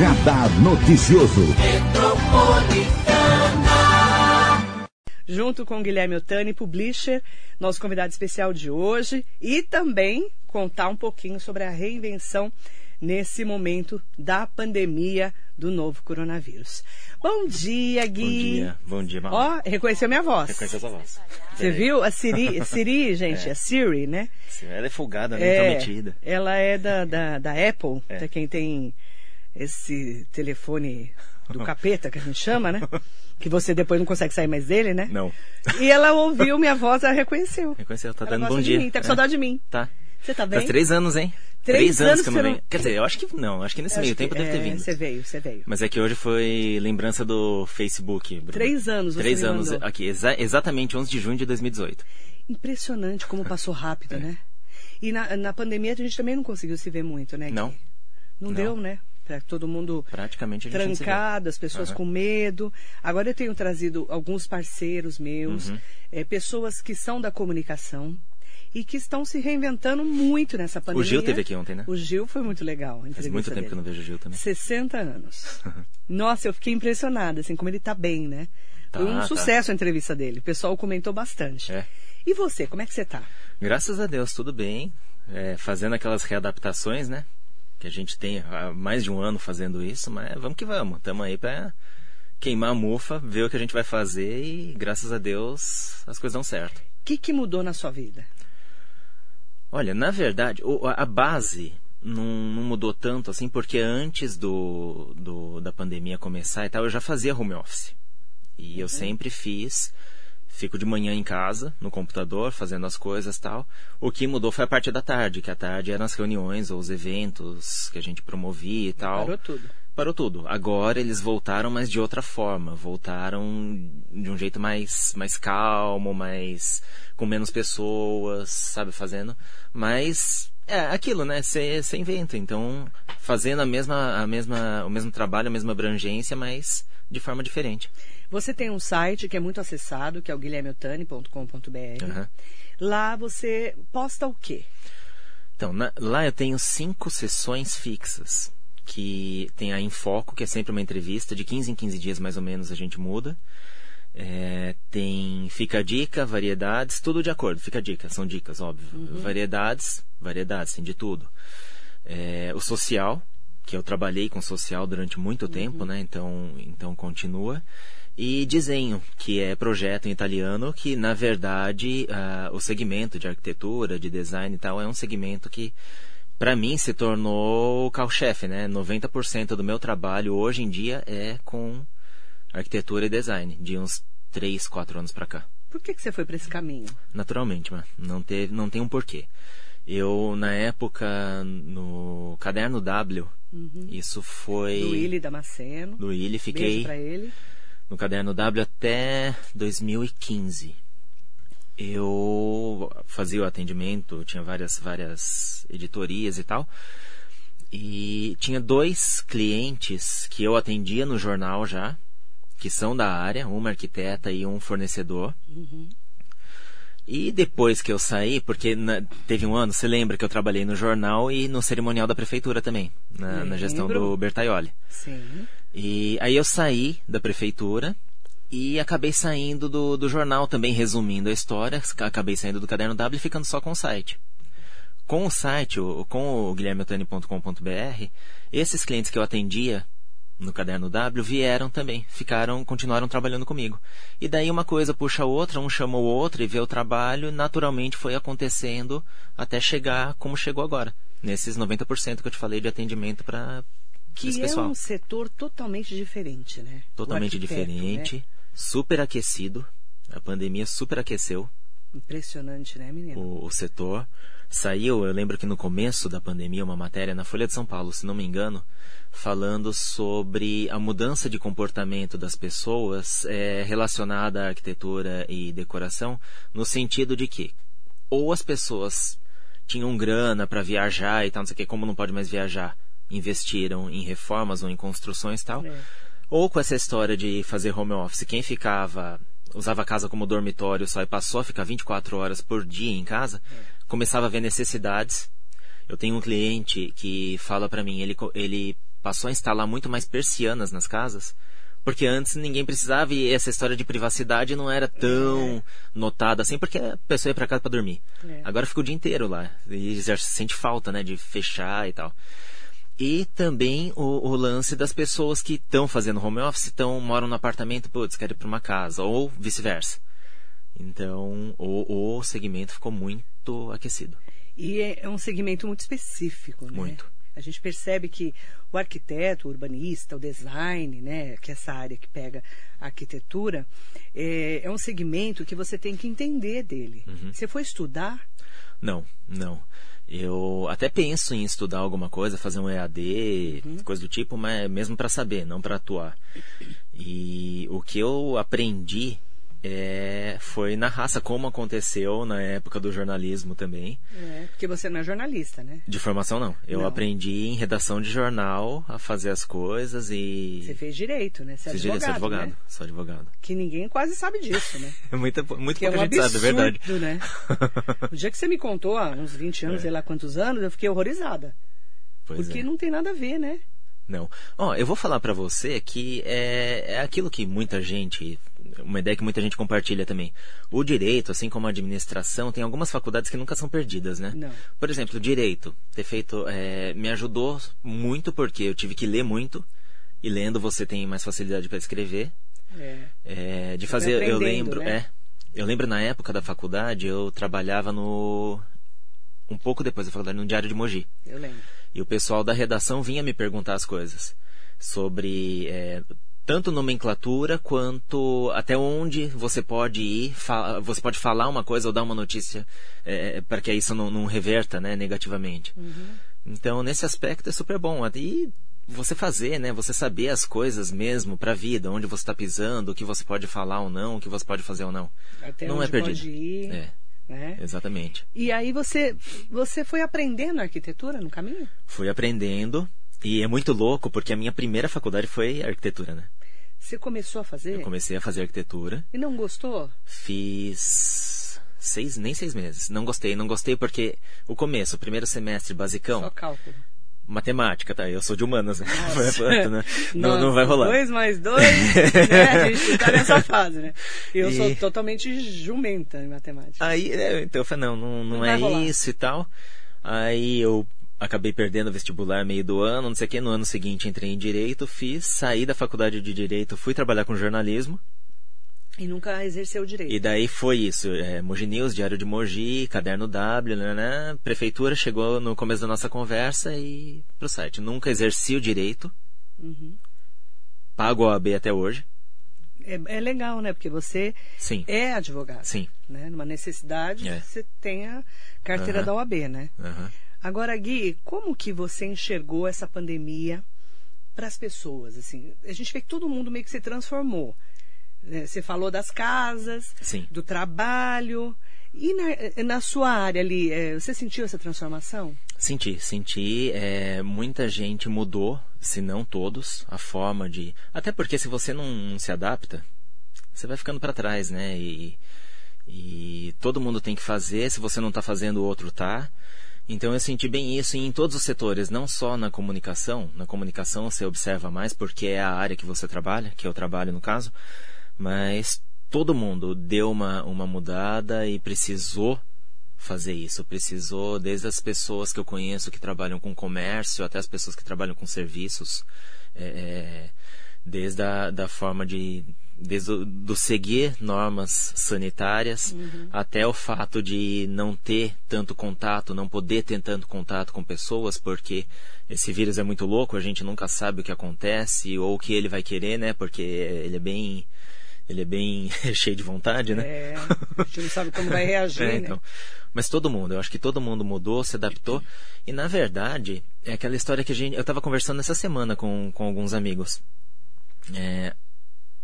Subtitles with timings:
[0.00, 1.42] Radar Noticioso.
[5.28, 7.22] Junto com Guilherme Otani, publisher,
[7.60, 12.50] nosso convidado especial de hoje, e também contar um pouquinho sobre a reinvenção
[12.98, 16.82] nesse momento da pandemia do novo coronavírus.
[17.22, 18.66] Bom dia, Gui.
[18.86, 19.38] Bom dia, bom dia.
[19.38, 20.48] Ó, reconheceu minha voz.
[20.48, 21.20] Reconheceu sua voz.
[21.56, 22.02] Você viu?
[22.02, 23.52] A Siri, Siri gente, é.
[23.52, 24.30] a Siri, né?
[24.62, 25.46] Ela é folgada, né?
[25.46, 26.16] É, Intrometida.
[26.22, 28.16] Ela é da, da, da Apple, É.
[28.18, 28.94] pra quem tem
[29.54, 31.12] esse telefone
[31.48, 32.80] do capeta, que a gente chama, né?
[33.38, 35.08] Que você depois não consegue sair mais dele, né?
[35.10, 35.32] Não.
[35.80, 37.72] E ela ouviu minha voz, ela reconheceu.
[37.74, 38.78] Reconheceu, tá Ela dando bom dia.
[38.78, 39.08] mim, tá com É.
[39.08, 39.60] saudade de mim.
[39.70, 39.88] Tá.
[40.22, 40.58] Você tá bem?
[40.58, 41.32] Faz três anos, hein?
[41.64, 42.54] Três anos que eu não venho.
[42.56, 44.52] não- Quer dizer, eu acho que não, acho que nesse Eu meio tempo que- deve
[44.52, 44.78] ter é, vindo.
[44.78, 45.62] Você veio, você veio.
[45.66, 48.34] Mas é que hoje foi lembrança do Facebook.
[48.36, 48.52] Bruno.
[48.52, 49.86] Três anos você Três me anos mandou.
[49.88, 52.04] aqui, exa- exatamente 11 de junho de 2018.
[52.48, 54.36] Impressionante como passou rápido, né?
[55.02, 57.50] E na, na pandemia a gente também não conseguiu se ver muito, né?
[57.50, 57.74] Não.
[58.40, 58.52] Não, Não.
[58.52, 58.98] deu, né?
[59.24, 61.96] Pra todo mundo Praticamente trancado, as pessoas Aham.
[61.98, 62.72] com medo.
[63.02, 65.78] Agora eu tenho trazido alguns parceiros meus, Uhum.
[66.10, 68.18] eh, pessoas que são da comunicação
[68.74, 71.00] e que estão se reinventando muito nessa pandemia.
[71.00, 71.84] O Gil teve aqui ontem, né?
[71.86, 73.02] O Gil foi muito legal.
[73.12, 73.96] Faz muito tempo que eu não dele.
[73.96, 74.36] vejo o Gil também.
[74.38, 75.62] 60 anos.
[76.08, 78.48] Nossa, eu fiquei impressionada, assim, como ele tá bem, né?
[78.92, 79.26] Foi Tá, um tá.
[79.28, 80.40] sucesso a entrevista dele.
[80.40, 81.70] O pessoal comentou bastante.
[81.72, 81.86] É.
[82.26, 83.22] E você, como é que você tá?
[83.60, 84.92] Graças a Deus, tudo bem.
[85.32, 87.24] É, fazendo aquelas readaptações, né?
[87.80, 90.98] Que a gente tem há mais de um ano fazendo isso, mas vamos que vamos.
[90.98, 91.72] Estamos aí pra
[92.38, 96.18] queimar a mufa, ver o que a gente vai fazer e, graças a Deus, as
[96.18, 96.78] coisas dão certo.
[96.78, 98.24] O que, que mudou na sua vida?
[99.72, 105.60] Olha, na verdade, a a base não, não mudou tanto assim, porque antes do, do-
[105.60, 107.94] da pandemia começar e tal, eu já fazia home office.
[108.58, 109.92] E eu sempre fiz,
[110.50, 113.66] fico de manhã em casa, no computador, fazendo as coisas e tal.
[113.98, 116.78] O que mudou foi a parte da tarde, que a tarde eram as reuniões ou
[116.78, 119.20] os eventos que a gente promovia e tal.
[119.20, 119.70] Parou tudo.
[119.94, 120.48] Parou tudo.
[120.48, 122.74] Agora eles voltaram, mas de outra forma.
[122.74, 126.82] Voltaram de um jeito mais, mais calmo, mais
[127.16, 129.36] com menos pessoas, sabe, fazendo.
[129.72, 131.42] Mas é aquilo, né?
[131.42, 132.36] Você inventa.
[132.36, 132.86] Então,
[133.18, 137.90] fazendo a mesma, a mesma, o mesmo trabalho, a mesma abrangência, mas de forma diferente.
[138.30, 142.04] Você tem um site que é muito acessado, que é o guilhermeotani.com.br.
[142.04, 142.28] Aham.
[142.80, 144.64] Lá você posta o quê?
[145.56, 148.52] Então, na- lá eu tenho cinco sessões fixas.
[148.86, 152.36] Que tem a Infoco, que é sempre uma entrevista, de 15 em 15 dias mais
[152.36, 153.36] ou menos a gente muda.
[154.12, 158.88] É, tem Fica a Dica, Variedades, tudo de acordo, Fica a Dica, são dicas, óbvio.
[159.20, 161.28] Variedades, variedades, tem de tudo.
[162.04, 163.22] É, o Social,
[163.64, 166.00] que eu trabalhei com social durante muito tempo, né?
[166.00, 167.62] Então, então continua.
[168.16, 173.98] E desenho, que é projeto em italiano, que na verdade ah, o segmento de arquitetura,
[173.98, 175.72] de design e tal, é um segmento que
[176.38, 178.66] para mim se tornou o carro-chefe, né?
[178.66, 181.84] 90% do meu trabalho hoje em dia é com
[182.52, 184.02] arquitetura e design, de uns
[184.32, 185.44] 3, 4 anos para cá.
[185.70, 186.86] Por que, que você foi para esse caminho?
[187.14, 189.26] Naturalmente, mas não, teve, não tem um porquê.
[189.86, 193.26] Eu, na época, no Caderno W,
[193.88, 194.80] isso foi...
[194.80, 195.96] Do Willi Damasceno.
[195.96, 197.32] Do Willi, Beijo fiquei pra ele.
[197.90, 200.74] No Caderno W até 2015.
[201.76, 206.68] Eu fazia o atendimento, tinha várias, várias editorias e tal.
[207.72, 211.96] E tinha dois clientes que eu atendia no jornal já,
[212.58, 215.34] que são da área, uma arquiteta e um fornecedor.
[217.08, 220.64] E depois que eu saí, porque na- teve um ano, você lembra que eu trabalhei
[220.64, 224.72] no jornal e no cerimonial da prefeitura também, na, na gestão do Bertaioli.
[224.88, 225.46] Sim.
[225.74, 227.94] E aí eu saí da prefeitura
[228.50, 231.82] e acabei saindo do, do jornal também, resumindo a história.
[231.98, 234.18] Acabei saindo do Caderno W e ficando só com o site.
[235.06, 238.04] Com o site, com o guilhermeotani.com.br,
[238.52, 239.84] esses clientes que eu atendia
[240.40, 243.78] no Caderno W vieram também, ficaram, continuaram trabalhando comigo.
[244.20, 247.30] E daí uma coisa puxa a outra, um chama o outro e vê o trabalho,
[247.30, 249.04] naturalmente foi acontecendo
[249.36, 250.94] até chegar como chegou agora.
[251.22, 253.62] Nesses 90% que eu te falei de atendimento para
[254.14, 256.82] Que é um setor totalmente diferente, né?
[256.94, 258.22] Totalmente diferente, né?
[258.52, 259.66] super aquecido.
[260.10, 261.48] A pandemia super aqueceu
[261.94, 263.20] Impressionante, né, menino?
[263.20, 264.06] o, o setor.
[264.48, 267.92] Saiu, eu lembro que no começo da pandemia, uma matéria na Folha de São Paulo,
[267.92, 268.64] se não me engano,
[269.10, 276.20] falando sobre a mudança de comportamento das pessoas eh, relacionada à arquitetura e decoração,
[276.52, 277.54] no sentido de que
[278.08, 279.18] ou as pessoas
[279.68, 282.76] tinham grana para viajar e tal, não sei o que, como não pode mais viajar,
[283.10, 285.64] investiram em reformas ou em construções tal.
[285.64, 285.72] É.
[286.30, 289.20] Ou com essa história de fazer home office, quem ficava,
[289.52, 293.04] usava a casa como dormitório só e passou a ficar 24 horas por dia em
[293.04, 293.42] casa,
[293.88, 295.28] começava a ver necessidades.
[295.88, 300.04] Eu tenho um cliente que fala pra mim, ele, ele passou a instalar muito mais
[300.04, 301.34] persianas nas casas,
[301.84, 305.62] porque antes ninguém precisava e essa história de privacidade não era tão é.
[305.92, 308.00] notada assim, porque a pessoa ia para casa para dormir.
[308.24, 308.42] É.
[308.44, 312.14] Agora fica o dia inteiro lá e já sente falta, né, de fechar e tal.
[313.00, 317.34] E também o, o lance das pessoas que estão fazendo home office, estão moram no
[317.34, 319.98] apartamento, putz, querem ir para uma casa, ou vice-versa.
[320.78, 324.18] Então, o, o segmento ficou muito aquecido.
[324.54, 326.72] E é, é um segmento muito específico, né?
[326.72, 327.10] Muito.
[327.34, 328.34] A gente percebe que
[328.70, 332.42] o arquiteto, o urbanista, o design, né, que é essa área que pega
[332.78, 333.66] a arquitetura,
[334.14, 337.02] é, é um segmento que você tem que entender dele.
[337.06, 337.32] Uhum.
[337.32, 338.28] Você foi estudar?
[338.78, 339.62] Não, não.
[340.10, 343.78] Eu até penso em estudar alguma coisa, fazer um EAD, uhum.
[343.84, 346.18] coisa do tipo, mas mesmo para saber, não para atuar.
[346.92, 349.20] E o que eu aprendi
[349.62, 353.98] é, foi na raça, como aconteceu na época do jornalismo também.
[354.16, 355.82] É, porque você não é jornalista, né?
[355.86, 356.56] De formação, não.
[356.66, 356.86] Eu não.
[356.86, 360.62] aprendi em redação de jornal a fazer as coisas e.
[360.64, 361.56] Você fez direito, né?
[361.56, 362.48] Você é Fiz advogado, direito, sou advogado.
[362.48, 362.56] Né?
[362.66, 363.26] Sou advogado.
[363.42, 364.92] Que ninguém quase sabe disso, né?
[365.12, 366.92] muita, muito que é pouca um gente absurdo, sabe, é verdade.
[366.98, 367.20] né?
[368.10, 369.82] o dia que você me contou, há uns 20 anos, é.
[369.82, 371.54] sei lá quantos anos, eu fiquei horrorizada.
[372.26, 372.62] Pois porque é.
[372.62, 373.60] não tem nada a ver, né?
[374.10, 374.28] Não.
[374.58, 378.38] Ó, eu vou falar para você que é, é aquilo que muita gente,
[378.78, 380.32] uma ideia que muita gente compartilha também.
[380.70, 384.32] O direito, assim como a administração, tem algumas faculdades que nunca são perdidas, né?
[384.34, 384.50] Não.
[384.78, 389.22] Por exemplo, o direito, ter feito, é, me ajudou muito porque eu tive que ler
[389.22, 389.64] muito
[390.22, 392.30] e lendo você tem mais facilidade para escrever.
[392.76, 392.98] É.
[393.24, 394.90] É, de fazer, eu lembro, né?
[394.90, 395.06] é,
[395.54, 398.60] eu lembro na época da faculdade eu trabalhava no
[399.48, 401.06] um pouco depois da faculdade no Diário de Mogi.
[401.26, 401.58] Eu lembro.
[401.92, 404.36] E o pessoal da redação vinha me perguntar as coisas
[404.78, 406.02] sobre é,
[406.50, 410.34] tanto nomenclatura quanto até onde você pode ir,
[410.82, 412.66] você pode falar uma coisa ou dar uma notícia
[413.06, 415.72] é, para que isso não, não, reverta né, negativamente.
[415.76, 416.08] Uhum.
[416.44, 418.04] Então, nesse aspecto é super bom.
[418.16, 418.52] E
[418.88, 419.72] você fazer, né?
[419.72, 423.22] Você saber as coisas mesmo para a vida, onde você está pisando, o que você
[423.22, 425.08] pode falar ou não, o que você pode fazer ou não.
[425.40, 426.16] Até não é perdido.
[426.16, 426.72] Pode ir.
[426.72, 426.90] É.
[427.28, 427.58] Né?
[427.60, 428.26] Exatamente.
[428.34, 429.14] E aí você,
[429.48, 431.68] você foi aprendendo arquitetura no caminho?
[431.86, 432.88] Fui aprendendo.
[433.22, 436.24] E é muito louco, porque a minha primeira faculdade foi arquitetura, né?
[436.80, 437.74] Você começou a fazer?
[437.76, 439.04] Eu comecei a fazer arquitetura.
[439.12, 439.88] E não gostou?
[440.04, 442.88] Fiz seis, nem seis meses.
[442.88, 444.16] Não gostei, não gostei porque
[444.48, 446.20] o começo, o primeiro semestre basicão.
[446.22, 446.74] Só cálculo
[447.30, 448.10] matemática, tá?
[448.10, 448.86] Eu sou de humanas, né?
[449.70, 449.84] né?
[450.14, 450.86] Não, não, vai rolar.
[450.86, 451.62] Dois mais dois,
[452.28, 452.42] né?
[452.42, 453.94] A gente tá nessa fase, né?
[454.34, 454.56] Eu e...
[454.56, 456.84] sou totalmente jumenta em matemática.
[456.84, 459.46] Aí, né, então eu falei, não, não, não, não é isso e tal.
[460.02, 460.84] Aí eu
[461.20, 463.40] acabei perdendo o vestibular meio do ano, não sei o que.
[463.40, 467.36] No ano seguinte entrei em Direito, fiz, saí da faculdade de Direito, fui trabalhar com
[467.36, 468.00] jornalismo.
[468.98, 470.12] E nunca exerceu o direito.
[470.12, 471.08] E daí foi isso.
[471.10, 474.38] É, Mogi News, Diário de Mogi, Caderno W, né, né?
[474.44, 477.80] Prefeitura chegou no começo da nossa conversa e pro site.
[477.80, 479.10] Nunca exerci o direito.
[479.58, 479.96] Uhum.
[480.96, 482.04] Pago a OAB até hoje.
[482.84, 483.72] É, é, legal, né?
[483.72, 484.84] Porque você Sim.
[484.86, 485.64] é advogado.
[485.64, 485.88] Sim.
[486.08, 486.28] Né?
[486.28, 487.40] Numa necessidade, é.
[487.40, 488.22] você tem a
[488.62, 489.06] carteira uhum.
[489.06, 489.70] da OAB, né?
[489.78, 490.08] Uhum.
[490.42, 493.62] Agora, Gui, como que você enxergou essa pandemia
[494.34, 495.18] para as pessoas?
[495.18, 497.54] Assim, a gente vê que todo mundo meio que se transformou.
[498.22, 498.46] Né?
[498.46, 500.26] Você falou das casas, Sim.
[500.30, 501.54] do trabalho.
[501.92, 505.36] E na, na, sua área ali, é, você sentiu essa transformação?
[505.58, 506.70] Senti, senti.
[506.72, 510.74] É, muita gente mudou, se não todos, a forma de.
[510.94, 512.84] Até porque se você não, não se adapta,
[513.52, 514.78] você vai ficando para trás, né?
[514.78, 515.18] E,
[515.86, 517.70] e todo mundo tem que fazer.
[517.70, 519.28] Se você não está fazendo, o outro tá.
[519.92, 523.30] Então eu senti bem isso em todos os setores, não só na comunicação.
[523.34, 527.12] Na comunicação você observa mais porque é a área que você trabalha, que eu trabalho
[527.12, 527.52] no caso
[528.20, 532.38] mas todo mundo deu uma, uma mudada e precisou
[532.98, 533.64] fazer isso.
[533.64, 537.82] Precisou, desde as pessoas que eu conheço que trabalham com comércio, até as pessoas que
[537.82, 539.02] trabalham com serviços,
[539.56, 540.30] é, é
[540.84, 542.44] desde a da forma de
[542.80, 546.28] desde o, do seguir normas sanitárias uhum.
[546.32, 551.36] até o fato de não ter tanto contato, não poder ter tanto contato com pessoas,
[551.36, 551.86] porque
[552.28, 555.52] esse vírus é muito louco, a gente nunca sabe o que acontece ou o que
[555.52, 556.32] ele vai querer, né?
[556.32, 557.66] Porque ele é bem
[558.28, 560.06] ele é bem cheio de vontade, né?
[560.06, 560.34] É,
[560.78, 562.36] a gente não sabe como vai reagir, é, então.
[562.36, 562.42] né?
[562.94, 565.22] Mas todo mundo, eu acho que todo mundo mudou, se adaptou.
[565.66, 567.74] E na verdade, é aquela história que a gente.
[567.74, 570.20] Eu estava conversando essa semana com, com alguns amigos.
[571.14, 571.54] É,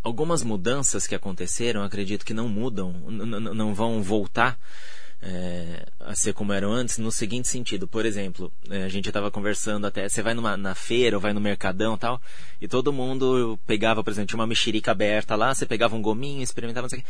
[0.07, 4.57] algumas mudanças que aconteceram, acredito que não mudam, não vão voltar
[5.21, 7.89] é, a ser como eram antes, no seguinte sentido.
[7.89, 11.33] Por exemplo, é, a gente estava conversando até, você vai numa, na feira ou vai
[11.33, 12.23] no mercadão tal,
[12.61, 16.41] e todo mundo pegava, por exemplo, tinha uma mexerica aberta lá, você pegava um gominho,
[16.41, 17.09] experimentava, não sei o que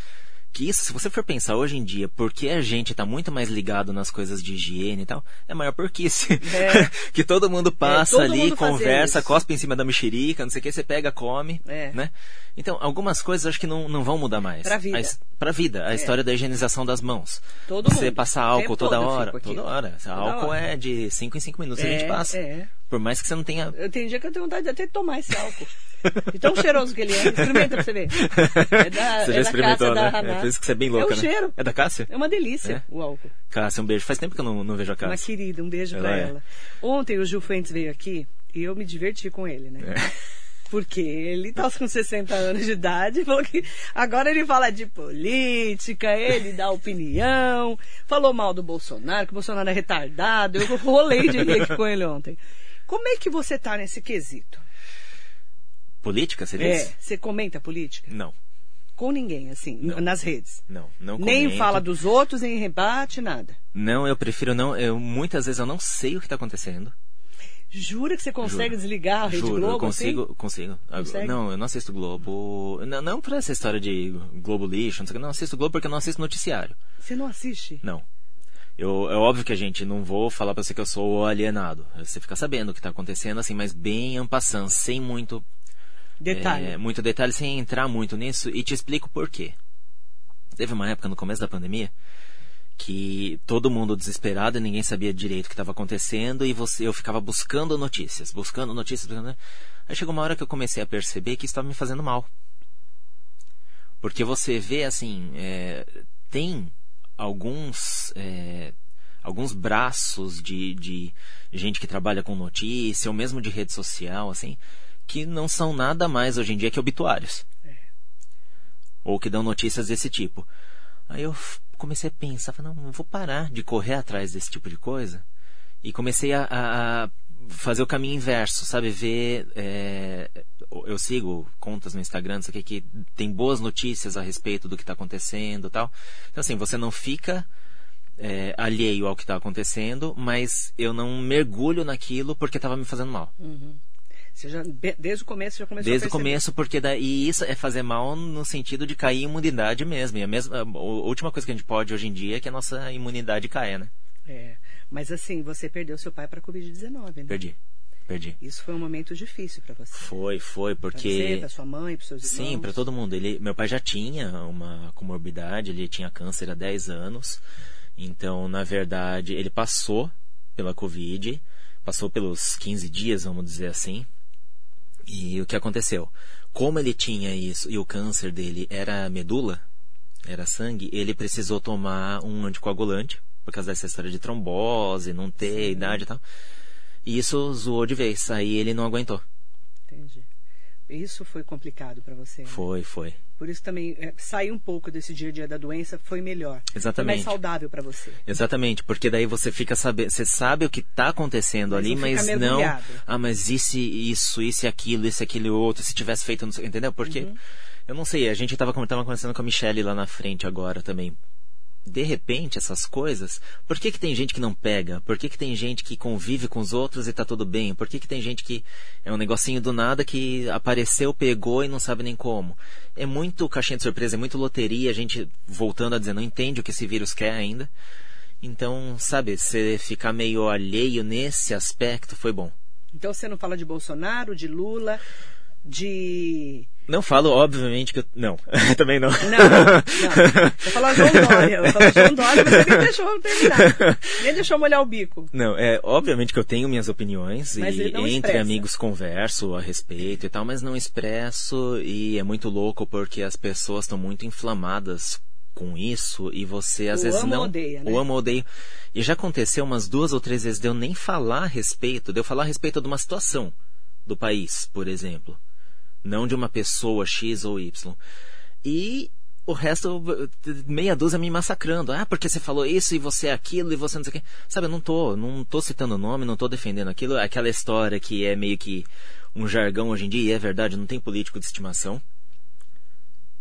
[0.60, 3.92] isso, se você for pensar hoje em dia, porque a gente tá muito mais ligado
[3.92, 6.34] nas coisas de higiene e tal, é maior porquice.
[6.54, 6.88] É.
[7.12, 10.60] que todo mundo passa todo ali, mundo conversa, cospe em cima da mexerica, não sei
[10.60, 11.90] o que, você pega, come, É.
[11.92, 12.10] né?
[12.56, 14.62] Então, algumas coisas acho que não, não vão mudar mais.
[14.62, 14.98] Pra vida.
[14.98, 15.02] É.
[15.02, 15.06] A,
[15.38, 15.86] pra vida.
[15.86, 17.42] A história da higienização das mãos.
[17.68, 18.20] Todo você mundo.
[18.36, 19.30] álcool toda hora.
[19.40, 19.96] Toda hora.
[20.02, 20.60] Toda álcool hora.
[20.60, 22.38] é de 5 em 5 minutos a É, gente passa.
[22.38, 22.66] é.
[22.88, 24.86] Por mais que você não tenha Eu tenho dia que eu tenho vontade de até
[24.86, 25.66] tomar esse álcool.
[26.32, 27.16] De tão cheiroso que ele é.
[27.28, 28.08] Experimenta pra você ver.
[28.70, 30.22] É da, Você é já da experimentou, Cássia, né?
[30.22, 31.28] da É por isso que você é bem louca, É o né?
[31.30, 31.52] cheiro.
[31.56, 32.06] É da Cássia?
[32.08, 32.82] É uma delícia É?
[32.88, 33.30] o álcool.
[33.50, 34.04] Cássia, um beijo.
[34.04, 35.36] Faz tempo que eu não, não vejo a Uma Cássia.
[35.36, 36.22] querida, um beijo Ela pra é.
[36.28, 36.42] ela.
[36.80, 38.24] Ontem o Gil Fuentes veio aqui
[38.54, 39.80] e eu me diverti com ele, né?
[39.84, 40.36] É.
[40.70, 43.64] Porque ele tá com 60 anos de idade, falou que
[43.94, 49.70] agora ele fala de política, ele dá opinião, falou mal do Bolsonaro, que o Bolsonaro
[49.70, 50.58] é retardado.
[50.58, 52.36] Eu rolei de rir aqui com ele ontem.
[52.86, 54.60] Como é que você tá nesse quesito?
[56.02, 56.94] Política, você É, disse?
[57.00, 58.10] você comenta política?
[58.12, 58.32] Não,
[58.94, 60.00] Com ninguém, assim, Não.
[60.00, 60.62] nas redes.
[60.68, 61.58] não, não Nem comento.
[61.58, 63.54] fala dos outros, nem rebate, nada.
[63.74, 64.74] Não, eu prefiro não.
[64.76, 66.90] Eu, muitas vezes eu não sei o que está acontecendo.
[67.68, 68.76] Jura que você consegue Juro.
[68.80, 69.72] desligar a Rede Juro, Globo?
[69.74, 70.34] eu consigo, assim?
[70.34, 70.78] consigo.
[70.88, 71.26] Consegue?
[71.26, 72.80] Não, eu não assisto Globo.
[72.86, 75.22] Não, não essa história de Globo lixo, não sei o que.
[75.22, 76.74] Não assisto Globo porque eu não assisto noticiário.
[76.98, 77.78] Você não assiste?
[77.82, 78.02] Não.
[78.78, 81.87] Eu, é óbvio que a gente não vou falar pra você que eu sou alienado.
[81.97, 85.42] Você fica sabendo o que tá acontecendo, assim, mas bem en passant, sem muito,
[86.21, 86.66] Detalhe.
[86.66, 89.54] é, muito detalhe, sem entrar muito nisso, e te explico por quê.
[90.56, 91.90] Teve uma época no começo da pandemia
[92.78, 96.92] que todo mundo desesperado e ninguém sabia direito o que estava acontecendo e você, eu
[96.92, 99.06] ficava buscando notícias, buscando notícias.
[99.09, 99.35] buscando-
[99.88, 102.28] Aí chegou uma hora que eu comecei a perceber que isso estava me fazendo mal.
[104.00, 105.87] Porque você vê assim, é,
[106.30, 106.71] tem
[107.16, 108.73] alguns é,
[109.23, 111.14] alguns braços de, de
[111.52, 114.56] gente que trabalha com notícia, ou mesmo de rede social, assim,
[115.06, 117.44] que não são nada mais hoje em dia que obituários.
[119.02, 120.46] Ou que dão notícias desse tipo.
[121.08, 121.35] Aí eu
[121.78, 125.25] comecei a pensar, não, vou parar de correr atrás desse tipo de coisa.
[125.82, 127.11] E comecei a, a- a
[127.48, 128.90] fazer o caminho inverso, sabe?
[128.90, 129.48] Ver.
[129.54, 130.30] é,
[130.86, 132.84] eu sigo contas no Instagram, não sei o que,
[133.14, 135.90] tem boas notícias a respeito do que está acontecendo e tal.
[136.30, 137.46] Então, assim, você não fica
[138.18, 143.12] é, alheio ao que está acontecendo, mas eu não mergulho naquilo porque estava me fazendo
[143.12, 143.32] mal.
[144.32, 144.62] Você já,
[144.98, 148.14] desde o começo já começou Desde a o começo, porque daí isso é fazer mal
[148.14, 150.18] no sentido de cair a imunidade mesmo.
[150.18, 152.48] E a, mesma, a última coisa que a gente pode hoje em dia é que
[152.48, 153.88] a nossa imunidade caia, né?
[154.28, 154.56] É.
[154.90, 157.24] Mas assim, você perdeu seu pai para a Covid-19, né?
[157.24, 157.56] Perdi.
[158.06, 158.36] Perdi.
[158.40, 159.92] Isso foi um momento difícil para você.
[159.92, 161.36] Foi, foi, Pra você, porque.
[161.40, 162.48] para sua mãe, para seus irmãos.
[162.50, 163.14] Sim, para todo mundo.
[163.14, 167.40] Ele, meu pai já tinha uma comorbidade, ele tinha câncer há 10 anos.
[167.98, 170.10] Então, na verdade, ele passou
[170.54, 171.42] pela Covid,
[171.84, 174.06] passou pelos 15 dias, vamos dizer assim.
[175.06, 176.08] E o que aconteceu?
[176.52, 179.60] Como ele tinha isso e o câncer dele era medula,
[180.26, 185.70] era sangue, ele precisou tomar um anticoagulante, por causa dessa história de trombose, não ter
[185.70, 186.20] idade e tal.
[187.06, 189.22] E isso zoou de vez, aí ele não aguentou.
[189.86, 190.20] Entendi.
[190.88, 192.42] Isso foi complicado para você.
[192.42, 192.48] né?
[192.48, 193.14] Foi, foi.
[193.38, 196.54] Por isso também é, sair um pouco desse dia a dia da doença foi melhor.
[196.54, 197.22] Foi mais Exatamente.
[197.22, 198.12] saudável para você.
[198.26, 202.26] Exatamente, porque daí você fica sabendo, você sabe o que está acontecendo Mas ali, mas
[202.38, 202.60] não,
[203.06, 206.52] ah, mas isso, isso, isso e aquilo, isso e aquele outro, se tivesse feito, não
[206.52, 206.92] sei, entendeu?
[206.92, 207.36] Porque Uhum.
[207.88, 210.82] eu não sei, a gente tava, tava conversando com a Michelle lá na frente agora
[210.82, 211.16] também.
[211.86, 215.00] De repente, essas coisas, por que que tem gente que não pega?
[215.02, 217.74] Por que que tem gente que convive com os outros e tá tudo bem?
[217.74, 218.64] Por que que tem gente que
[219.04, 222.58] é um negocinho do nada que apareceu, pegou e não sabe nem como?
[222.96, 226.60] É muito caixinha de surpresa, é muito loteria, a gente, voltando a dizer, não entende
[226.60, 227.70] o que esse vírus quer ainda.
[228.42, 232.50] Então, sabe, você ficar meio alheio nesse aspecto foi bom.
[232.94, 234.98] Então você não fala de Bolsonaro, de Lula,
[235.64, 236.66] de.
[236.88, 238.04] Não falo, obviamente, que eu...
[238.14, 238.36] Não,
[238.76, 239.10] também não.
[239.10, 240.44] Não, não.
[240.64, 241.56] Eu falo João Dória.
[241.56, 243.98] Eu falo João Dória, mas você nem deixou eu terminar.
[244.22, 245.26] Nem deixou molhar o bico.
[245.32, 248.40] Não, é obviamente que eu tenho minhas opiniões Mas e entre expressa.
[248.40, 253.36] amigos converso a respeito e tal, mas não expresso e é muito louco porque as
[253.36, 255.20] pessoas estão muito inflamadas
[255.54, 257.90] com isso e você às O vezes ama ou não odeia, né?
[257.90, 258.44] o amo odeio.
[258.94, 262.20] E já aconteceu umas duas ou três vezes de eu nem falar a respeito, de
[262.20, 263.52] eu falar a respeito de uma situação
[264.06, 265.36] do país, por exemplo,
[266.06, 267.94] não de uma pessoa X ou Y.
[268.64, 269.10] E
[269.46, 270.02] o resto,
[270.66, 271.92] meia dúzia me massacrando.
[271.92, 274.22] Ah, porque você falou isso e você é aquilo e você não sei o quê.
[274.48, 277.16] Sabe, eu não tô, não tô citando o nome, não tô defendendo aquilo.
[277.16, 278.84] Aquela história que é meio que
[279.34, 282.02] um jargão hoje em dia, e é verdade, não tem político de estimação.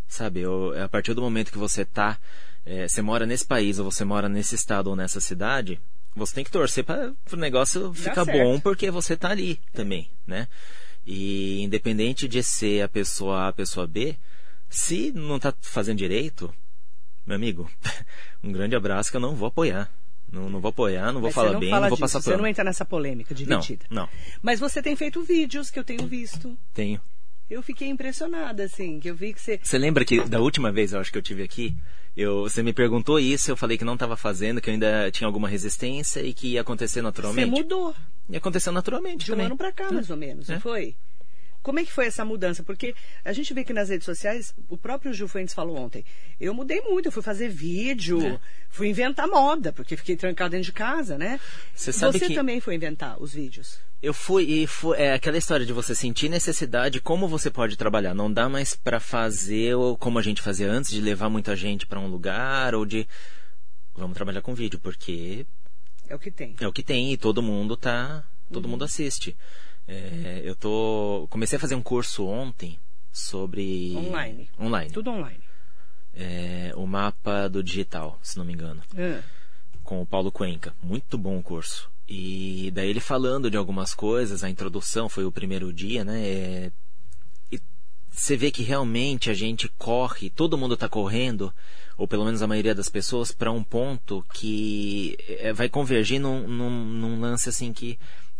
[0.08, 2.20] Sabe, eu, a partir do momento que você tá,
[2.66, 5.80] é, você mora nesse país, ou você mora nesse estado ou nessa cidade,
[6.16, 10.48] você tem que torcer para o negócio ficar bom porque você tá ali também, né?
[11.06, 14.16] E independente de ser a pessoa A, a pessoa B,
[14.70, 16.54] se não tá fazendo direito,
[17.26, 17.70] Meu amigo,
[18.44, 19.92] um grande abraço que eu não vou apoiar.
[20.32, 22.02] Não, não vou apoiar, não vou Mas falar você não bem, fala não vou disso,
[22.02, 23.86] passar Você não entra nessa polêmica dividida.
[23.90, 24.10] Não, não,
[24.42, 26.58] Mas você tem feito vídeos que eu tenho visto.
[26.74, 27.00] tenho.
[27.48, 29.60] Eu fiquei impressionada, assim, que eu vi que você.
[29.62, 31.76] Você lembra que da última vez, eu acho que eu tive aqui,
[32.18, 35.28] eu, você me perguntou isso, eu falei que não estava fazendo, que eu ainda tinha
[35.28, 37.52] alguma resistência e que ia acontecer Você naturalmente.
[37.52, 37.96] mudou
[38.30, 39.46] E aconteceu naturalmente de um também.
[39.48, 40.60] ano pra cá, mais ou menos, não É.
[40.60, 40.96] foi?
[41.62, 42.62] Como é que foi essa mudança?
[42.62, 46.06] Porque a gente vê que nas redes sociais, o próprio Gil Fuentes falou ontem,
[46.40, 48.40] eu mudei muito, eu fui fazer vídeo, É.
[48.70, 51.40] fui inventar moda, porque fiquei trancado dentro de casa, né?
[51.74, 53.80] Você sabe Você que- também foi inventar os vídeos.
[54.00, 58.14] Eu fui e foi, é aquela história de você sentir necessidade, como você pode trabalhar.
[58.14, 62.00] Não dá mais pra fazer como a gente fazia antes, de levar muita gente pra
[62.00, 63.08] um lugar ou de
[63.96, 65.48] vamos trabalhar com vídeo, porque
[66.08, 66.56] É o que tem.
[66.60, 69.36] é o que tem e todo mundo tá, todo mundo assiste.
[69.88, 72.80] É, eu tô comecei a fazer um curso ontem
[73.12, 74.50] sobre Online.
[74.60, 75.40] online, Tudo online.
[76.14, 79.22] É, o mapa do digital, se não me engano Ah,
[79.84, 80.74] com o Paulo Cuenca.
[80.82, 81.90] Muito bom o curso.
[82.08, 86.22] E daí ele falando de algumas coisas, a introdução foi o primeiro dia, né?
[86.26, 86.72] É,
[87.52, 87.60] E
[88.12, 91.54] você vê que realmente a gente corre, todo mundo está correndo,
[91.98, 96.48] ou pelo menos a maioria das pessoas, para um ponto que é, vai convergir num,
[96.48, 97.98] num, num lance assim que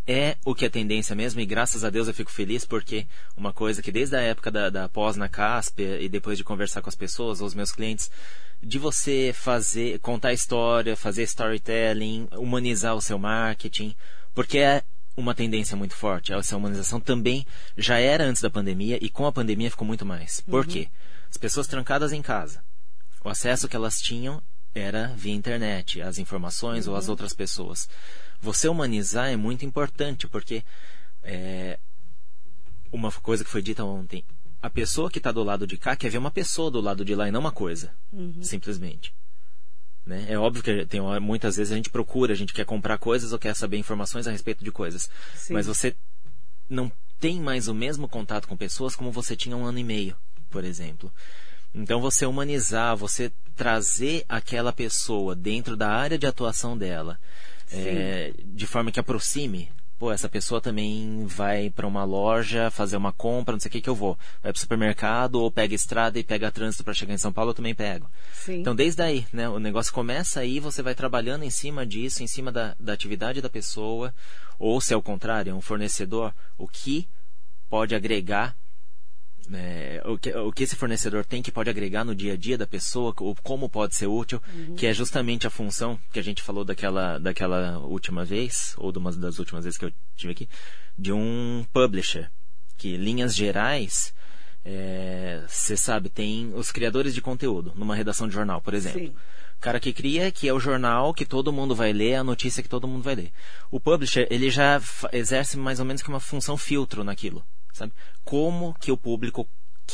[0.08, 3.52] é o que é tendência mesmo, e graças a Deus eu fico feliz porque uma
[3.52, 6.90] coisa que desde a época da, da pós na CASP e depois de conversar com
[6.90, 8.12] as pessoas, ou os meus clientes,
[8.62, 13.96] de você fazer, contar história, fazer storytelling, humanizar o seu marketing,
[14.34, 14.84] porque é
[15.18, 16.34] uma tendência muito forte.
[16.34, 17.46] Essa humanização também
[17.78, 20.42] já era antes da pandemia e com a pandemia ficou muito mais.
[20.42, 20.88] Por quê?
[21.30, 22.64] As pessoas trancadas em casa.
[23.26, 24.40] O acesso que elas tinham
[24.76, 27.90] era via internet, as informações ou as outras pessoas.
[28.40, 30.64] Você humanizar é muito importante, porque
[31.24, 31.80] é,
[32.92, 34.24] uma coisa que foi dita ontem,
[34.62, 37.16] a pessoa que está do lado de cá quer ver uma pessoa do lado de
[37.16, 37.92] lá e não uma coisa,
[38.44, 39.12] simplesmente.
[40.06, 40.28] Né?
[40.30, 43.40] É óbvio que tem muitas vezes a gente procura, a gente quer comprar coisas ou
[43.40, 45.54] quer saber informações a respeito de coisas, Sim.
[45.56, 45.96] mas você
[46.70, 50.16] não tem mais o mesmo contato com pessoas como você tinha um ano e meio,
[50.52, 51.12] por exemplo.
[51.76, 57.20] Então você humanizar, você trazer aquela pessoa dentro da área de atuação dela,
[57.72, 59.70] é, de forma que aproxime.
[59.98, 63.82] Pô, essa pessoa também vai para uma loja fazer uma compra, não sei o que
[63.82, 64.18] que eu vou.
[64.44, 67.52] Vai para o supermercado ou pega estrada e pega trânsito para chegar em São Paulo,
[67.52, 68.10] eu também pego.
[68.34, 68.60] Sim.
[68.60, 72.28] Então, desde aí, né, o negócio começa aí, você vai trabalhando em cima disso, em
[72.28, 74.14] cima da, da atividade da pessoa,
[74.60, 77.08] ou se é o contrário, é um fornecedor, o que
[77.70, 78.54] pode agregar,
[79.48, 82.58] né, o, que, o que esse fornecedor tem que pode agregar no dia a dia
[82.58, 84.42] da pessoa, o, como pode ser útil,
[84.78, 88.98] que é justamente a função que a gente falou daquela, daquela última vez, ou de
[88.98, 90.50] uma das últimas vezes que eu tive aqui,
[90.98, 92.30] de um publisher,
[92.78, 94.14] que linhas gerais
[95.48, 99.00] você sabe, tem os criadores de conteúdo numa redação de jornal, por exemplo.
[99.00, 99.16] Sim.
[99.58, 102.62] O cara que cria, que é o jornal que todo mundo vai ler, a notícia
[102.62, 103.32] que todo mundo vai ler.
[103.72, 104.82] O publisher, ele já
[105.14, 107.44] exerce mais ou menos que uma função filtro naquilo,
[107.76, 107.92] sabe?
[108.24, 109.48] Como que o público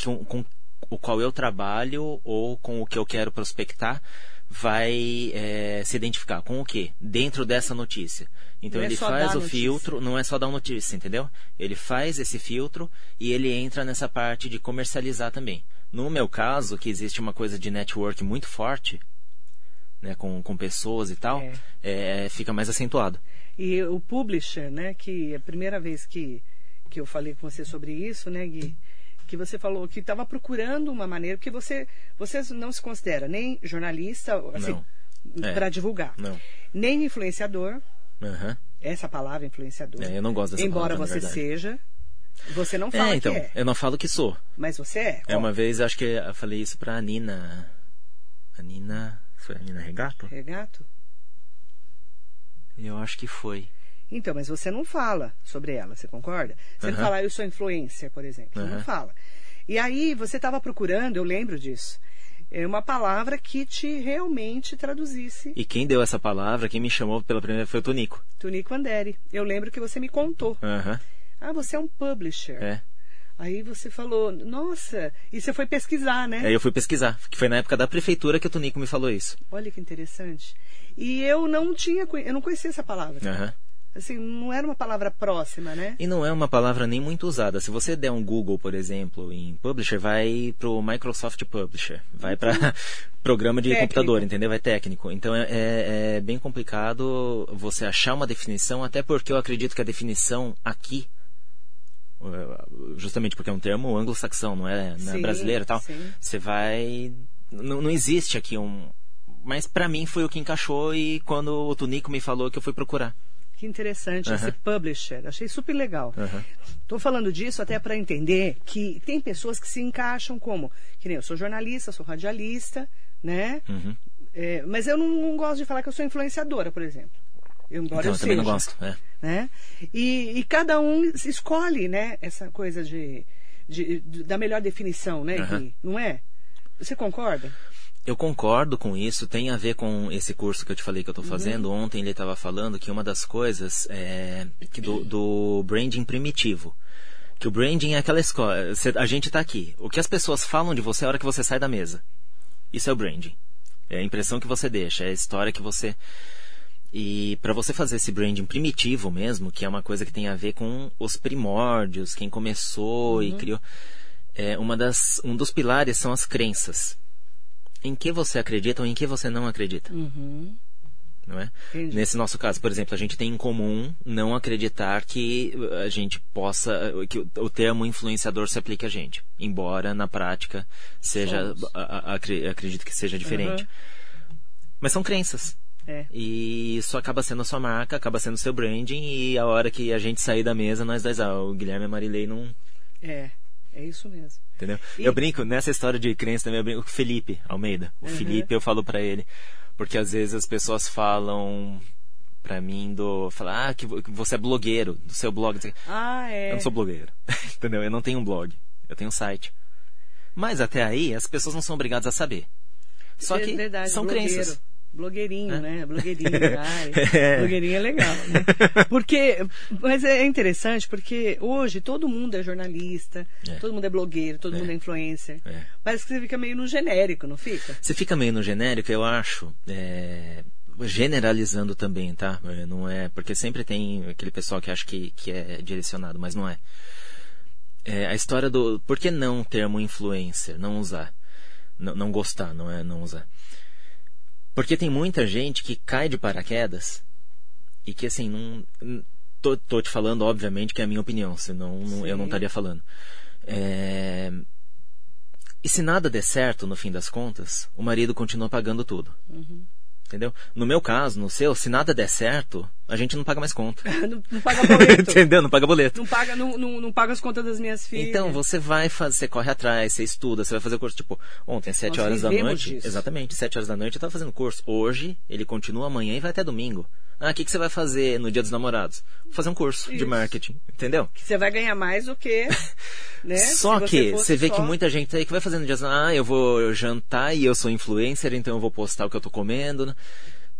[0.04, 0.46] com, com
[0.90, 4.02] o qual eu trabalho ou com o que eu quero prospectar
[4.50, 8.28] vai eh, se identificar com o que dentro dessa notícia.
[8.62, 9.50] Então Não é ele só faz o notícia.
[9.60, 11.30] filtro, não é só dar uma notícia, entendeu?
[11.58, 15.64] Ele faz esse filtro e ele entra nessa parte de comercializar também.
[15.92, 19.00] No meu caso, que existe uma coisa de network muito forte,
[20.02, 22.26] né, com, com pessoas e tal, É.
[22.26, 23.20] é, fica mais acentuado.
[23.58, 26.42] E o publisher, né, que é a primeira vez que,
[26.92, 28.76] que eu falei com você sobre isso, né, Gui?
[29.26, 31.88] Que você falou que estava procurando uma maneira, porque você,
[32.20, 34.78] você não se considera nem jornalista, assim.
[35.42, 35.54] É.
[35.54, 36.40] para divulgar, Não.
[36.74, 37.80] nem influenciador,
[38.22, 38.58] Aham.
[38.82, 40.02] essa palavra influenciador.
[40.04, 41.80] É, eu não gosto dessa Embora palavra, você seja,
[42.56, 44.36] você não fala É, então, que é, eu não falo que sou.
[44.58, 45.22] mas você é.
[45.28, 47.72] É uma vez, acho que eu falei isso pra Nina.
[48.58, 49.22] A Nina.
[49.38, 50.26] Foi a Nina Regato?
[50.26, 50.84] Regato?
[52.78, 53.70] Eu acho que foi.
[54.12, 56.56] Então, mas você não fala sobre ela, você concorda?
[56.78, 57.06] Você não Aham.
[57.06, 58.62] fala, eu sou influencer, por exemplo.
[58.62, 59.16] Você não fala.
[59.68, 62.00] E aí você estava procurando, eu lembro disso,
[62.52, 65.54] é uma palavra que te realmente traduzisse.
[65.56, 68.22] E quem deu essa palavra, quem me chamou pela primeira vez foi o Tonico.
[68.38, 69.18] Tunico Anderi.
[69.32, 70.58] Eu lembro que você me contou.
[70.62, 71.00] Aham.
[71.40, 72.62] Ah, você é um publisher.
[72.62, 72.82] É.
[73.40, 76.46] Aí você falou, nossa, e você foi pesquisar, né?
[76.46, 79.10] Aí eu fui pesquisar, que foi na época da prefeitura que o Tonico me falou
[79.10, 79.36] isso.
[79.50, 80.54] Olha que interessante.
[80.96, 83.28] E eu não tinha, eu não conhecia essa palavra.
[83.28, 83.54] Aham.
[83.94, 85.96] Assim, não era uma palavra próxima, né?
[86.00, 87.60] E não é uma palavra nem muito usada.
[87.60, 92.02] Se você der um Google, por exemplo, em Publisher, vai pro Microsoft Publisher.
[92.14, 92.52] Vai para
[93.22, 93.88] programa de Técnico.
[93.94, 94.48] computador, entendeu?
[94.50, 95.12] Vai técnico.
[95.12, 99.82] Então é, é- é bem complicado você achar uma definição, até porque eu acredito que
[99.82, 101.06] a definição aqui,
[102.24, 102.66] eh,
[102.98, 106.14] justamente porque é um termo anglo-saxão, não é, não é Sim, brasileiro e tal, sim.
[106.20, 107.14] você vai
[107.52, 108.88] não, não existe aqui um.
[109.44, 112.62] Mas para mim foi o que encaixou e quando o Tunico me falou que eu
[112.62, 113.14] fui procurar.
[113.62, 114.36] Que interessante Uhum.
[114.36, 115.22] esse publisher.
[115.28, 116.12] Achei super legal.
[116.18, 116.44] Uhum.
[116.82, 121.18] Estou falando disso até para entender que tem pessoas que se encaixam como, que nem
[121.18, 122.90] eu sou jornalista, sou radialista,
[123.22, 123.62] né?
[123.70, 123.96] Uhum.
[124.34, 127.12] É, mas eu não, não gosto de falar que eu sou influenciadora, por exemplo.
[127.70, 128.76] Eu, embora Então, eu eu também seja, não gosto.
[128.84, 128.96] É.
[129.22, 129.50] né?
[129.94, 132.18] E, e cada um escolhe, né?
[132.20, 133.24] Essa coisa de,
[133.70, 135.36] de- de- da melhor definição, né?
[135.38, 135.60] Uhum.
[135.60, 135.76] Gui?
[135.84, 136.20] Não é?
[136.80, 137.54] Você concorda?
[138.06, 141.10] Eu concordo com isso, tem a ver com esse curso que eu te falei que
[141.10, 141.72] eu estou fazendo.
[141.72, 144.48] Ontem ele estava falando que uma das coisas é
[144.82, 146.76] do, do branding primitivo.
[147.38, 148.56] Que o branding é aquela escola.
[148.96, 149.76] A gente está aqui.
[149.78, 152.04] O que as pessoas falam de você é a hora que você sai da mesa.
[152.74, 153.36] Isso é o branding.
[153.88, 155.96] É a impressão que você deixa, é a história que você.
[156.94, 160.36] E para você fazer esse branding primitivo mesmo, que é uma coisa que tem a
[160.36, 163.60] ver com os primórdios, quem começou e criou,
[164.34, 166.98] é uma das um dos pilares são as crenças.
[167.84, 170.56] Em que você acredita ou em que você não acredita, Uhum.
[171.26, 171.50] não é?
[171.74, 171.96] Entendi.
[171.96, 176.20] Nesse nosso caso, por exemplo, a gente tem em comum não acreditar que a gente
[176.34, 180.68] possa que o- termo influenciador se aplique a gente, embora na prática
[181.00, 183.64] seja a- a- acre- acredito que seja diferente.
[183.64, 183.68] Uhum.
[184.80, 185.56] Mas são crenças.
[185.88, 186.06] É.
[186.12, 189.72] E isso acaba sendo a sua marca, acaba sendo o seu branding, e a hora
[189.72, 192.48] que a gente sair da mesa, nós dois, ah, o Guilherme e a Marilei não.
[193.02, 193.32] É.
[193.74, 194.40] É isso mesmo.
[194.56, 194.80] Entendeu?
[195.00, 197.94] E- Eu brinco, nessa história de crença também, eu brinco com o Felipe Almeida.
[198.02, 198.16] O Uhum.
[198.16, 199.26] Felipe, eu falo pra ele,
[199.78, 201.82] porque às vezes as pessoas falam
[202.44, 203.30] pra mim do.
[203.32, 205.58] Falar, ah, que vo- que você é blogueiro, do seu blog.
[205.88, 206.50] Ah, é.
[206.52, 207.12] Eu não sou blogueiro.
[207.58, 207.82] Entendeu?
[207.84, 208.54] Eu não tenho um blog.
[208.90, 209.54] Eu tenho um site.
[210.36, 212.46] Mas até aí, as pessoas não são obrigadas a saber.
[213.18, 214.34] Só É que verdade, são blogueiro.
[214.34, 214.62] crenças.
[214.94, 215.60] Blogueirinho, É.
[215.60, 215.86] né?
[215.86, 216.30] Blogueirinho.
[216.60, 217.38] Ai, É.
[217.40, 218.44] Blogueirinho é legal, né?
[218.90, 219.38] Porque,
[219.80, 223.56] mas é interessante porque hoje todo mundo é jornalista, É.
[223.56, 224.60] todo mundo é blogueiro, todo É.
[224.60, 225.40] mundo é influencer.
[225.46, 225.62] É.
[225.84, 227.76] Parece que você fica meio no genérico, não fica?
[227.82, 229.54] Você fica meio no genérico, eu acho.
[229.68, 230.44] é,
[230.82, 232.40] generalizando também, tá?
[232.68, 233.08] Não é.
[233.10, 236.58] Porque sempre tem aquele pessoal que acha que, que é direcionado, mas não é.
[237.86, 238.80] É, a história do.
[238.86, 240.60] Por que não o termo influencer?
[240.60, 241.14] Não usar.
[241.80, 243.26] Não, não gostar, não é não usar.
[244.54, 247.02] Porque tem muita gente que cai de paraquedas
[247.86, 249.04] e que assim, não.
[249.42, 252.50] Tô, tô te falando, obviamente, que é a minha opinião, senão não- eu não estaria
[252.50, 252.84] falando.
[253.44, 254.32] É,
[255.64, 259.12] e se nada der certo, no fim das contas, o marido continua pagando tudo.
[260.12, 260.34] Entendeu?
[260.54, 263.82] No meu caso, no seu, se nada der certo, a gente não paga mais conta.
[264.06, 265.02] não, não paga boleto.
[265.10, 265.42] Entendeu?
[265.42, 265.98] Não paga boleto.
[266.02, 268.10] não, paga, não, não, não paga as contas das minhas filhas.
[268.10, 271.70] Então, você vai fazer, você corre atrás, você estuda, você vai fazer curso, tipo, ontem,
[271.70, 272.74] às 7 Nós horas da noite.
[272.74, 272.86] disso.
[272.86, 274.62] Exatamente, 7 horas da noite eu tava fazendo curso.
[274.66, 276.86] Hoje, ele continua amanhã e vai até domingo.
[277.22, 279.04] Ah, o que, que você vai fazer no dia dos namorados?
[279.26, 280.08] Vou fazer um curso de Isso.
[280.08, 280.56] marketing.
[280.74, 281.08] Entendeu?
[281.14, 282.48] Que você vai ganhar mais do que.
[283.24, 283.38] Né?
[283.38, 286.14] Só Se que você vê só- que muita gente aí que vai fazendo dias, ah,
[286.14, 289.30] eu vou jantar e eu sou influencer, então eu vou postar o que eu tô
[289.30, 289.86] comendo.
[289.86, 289.96] né?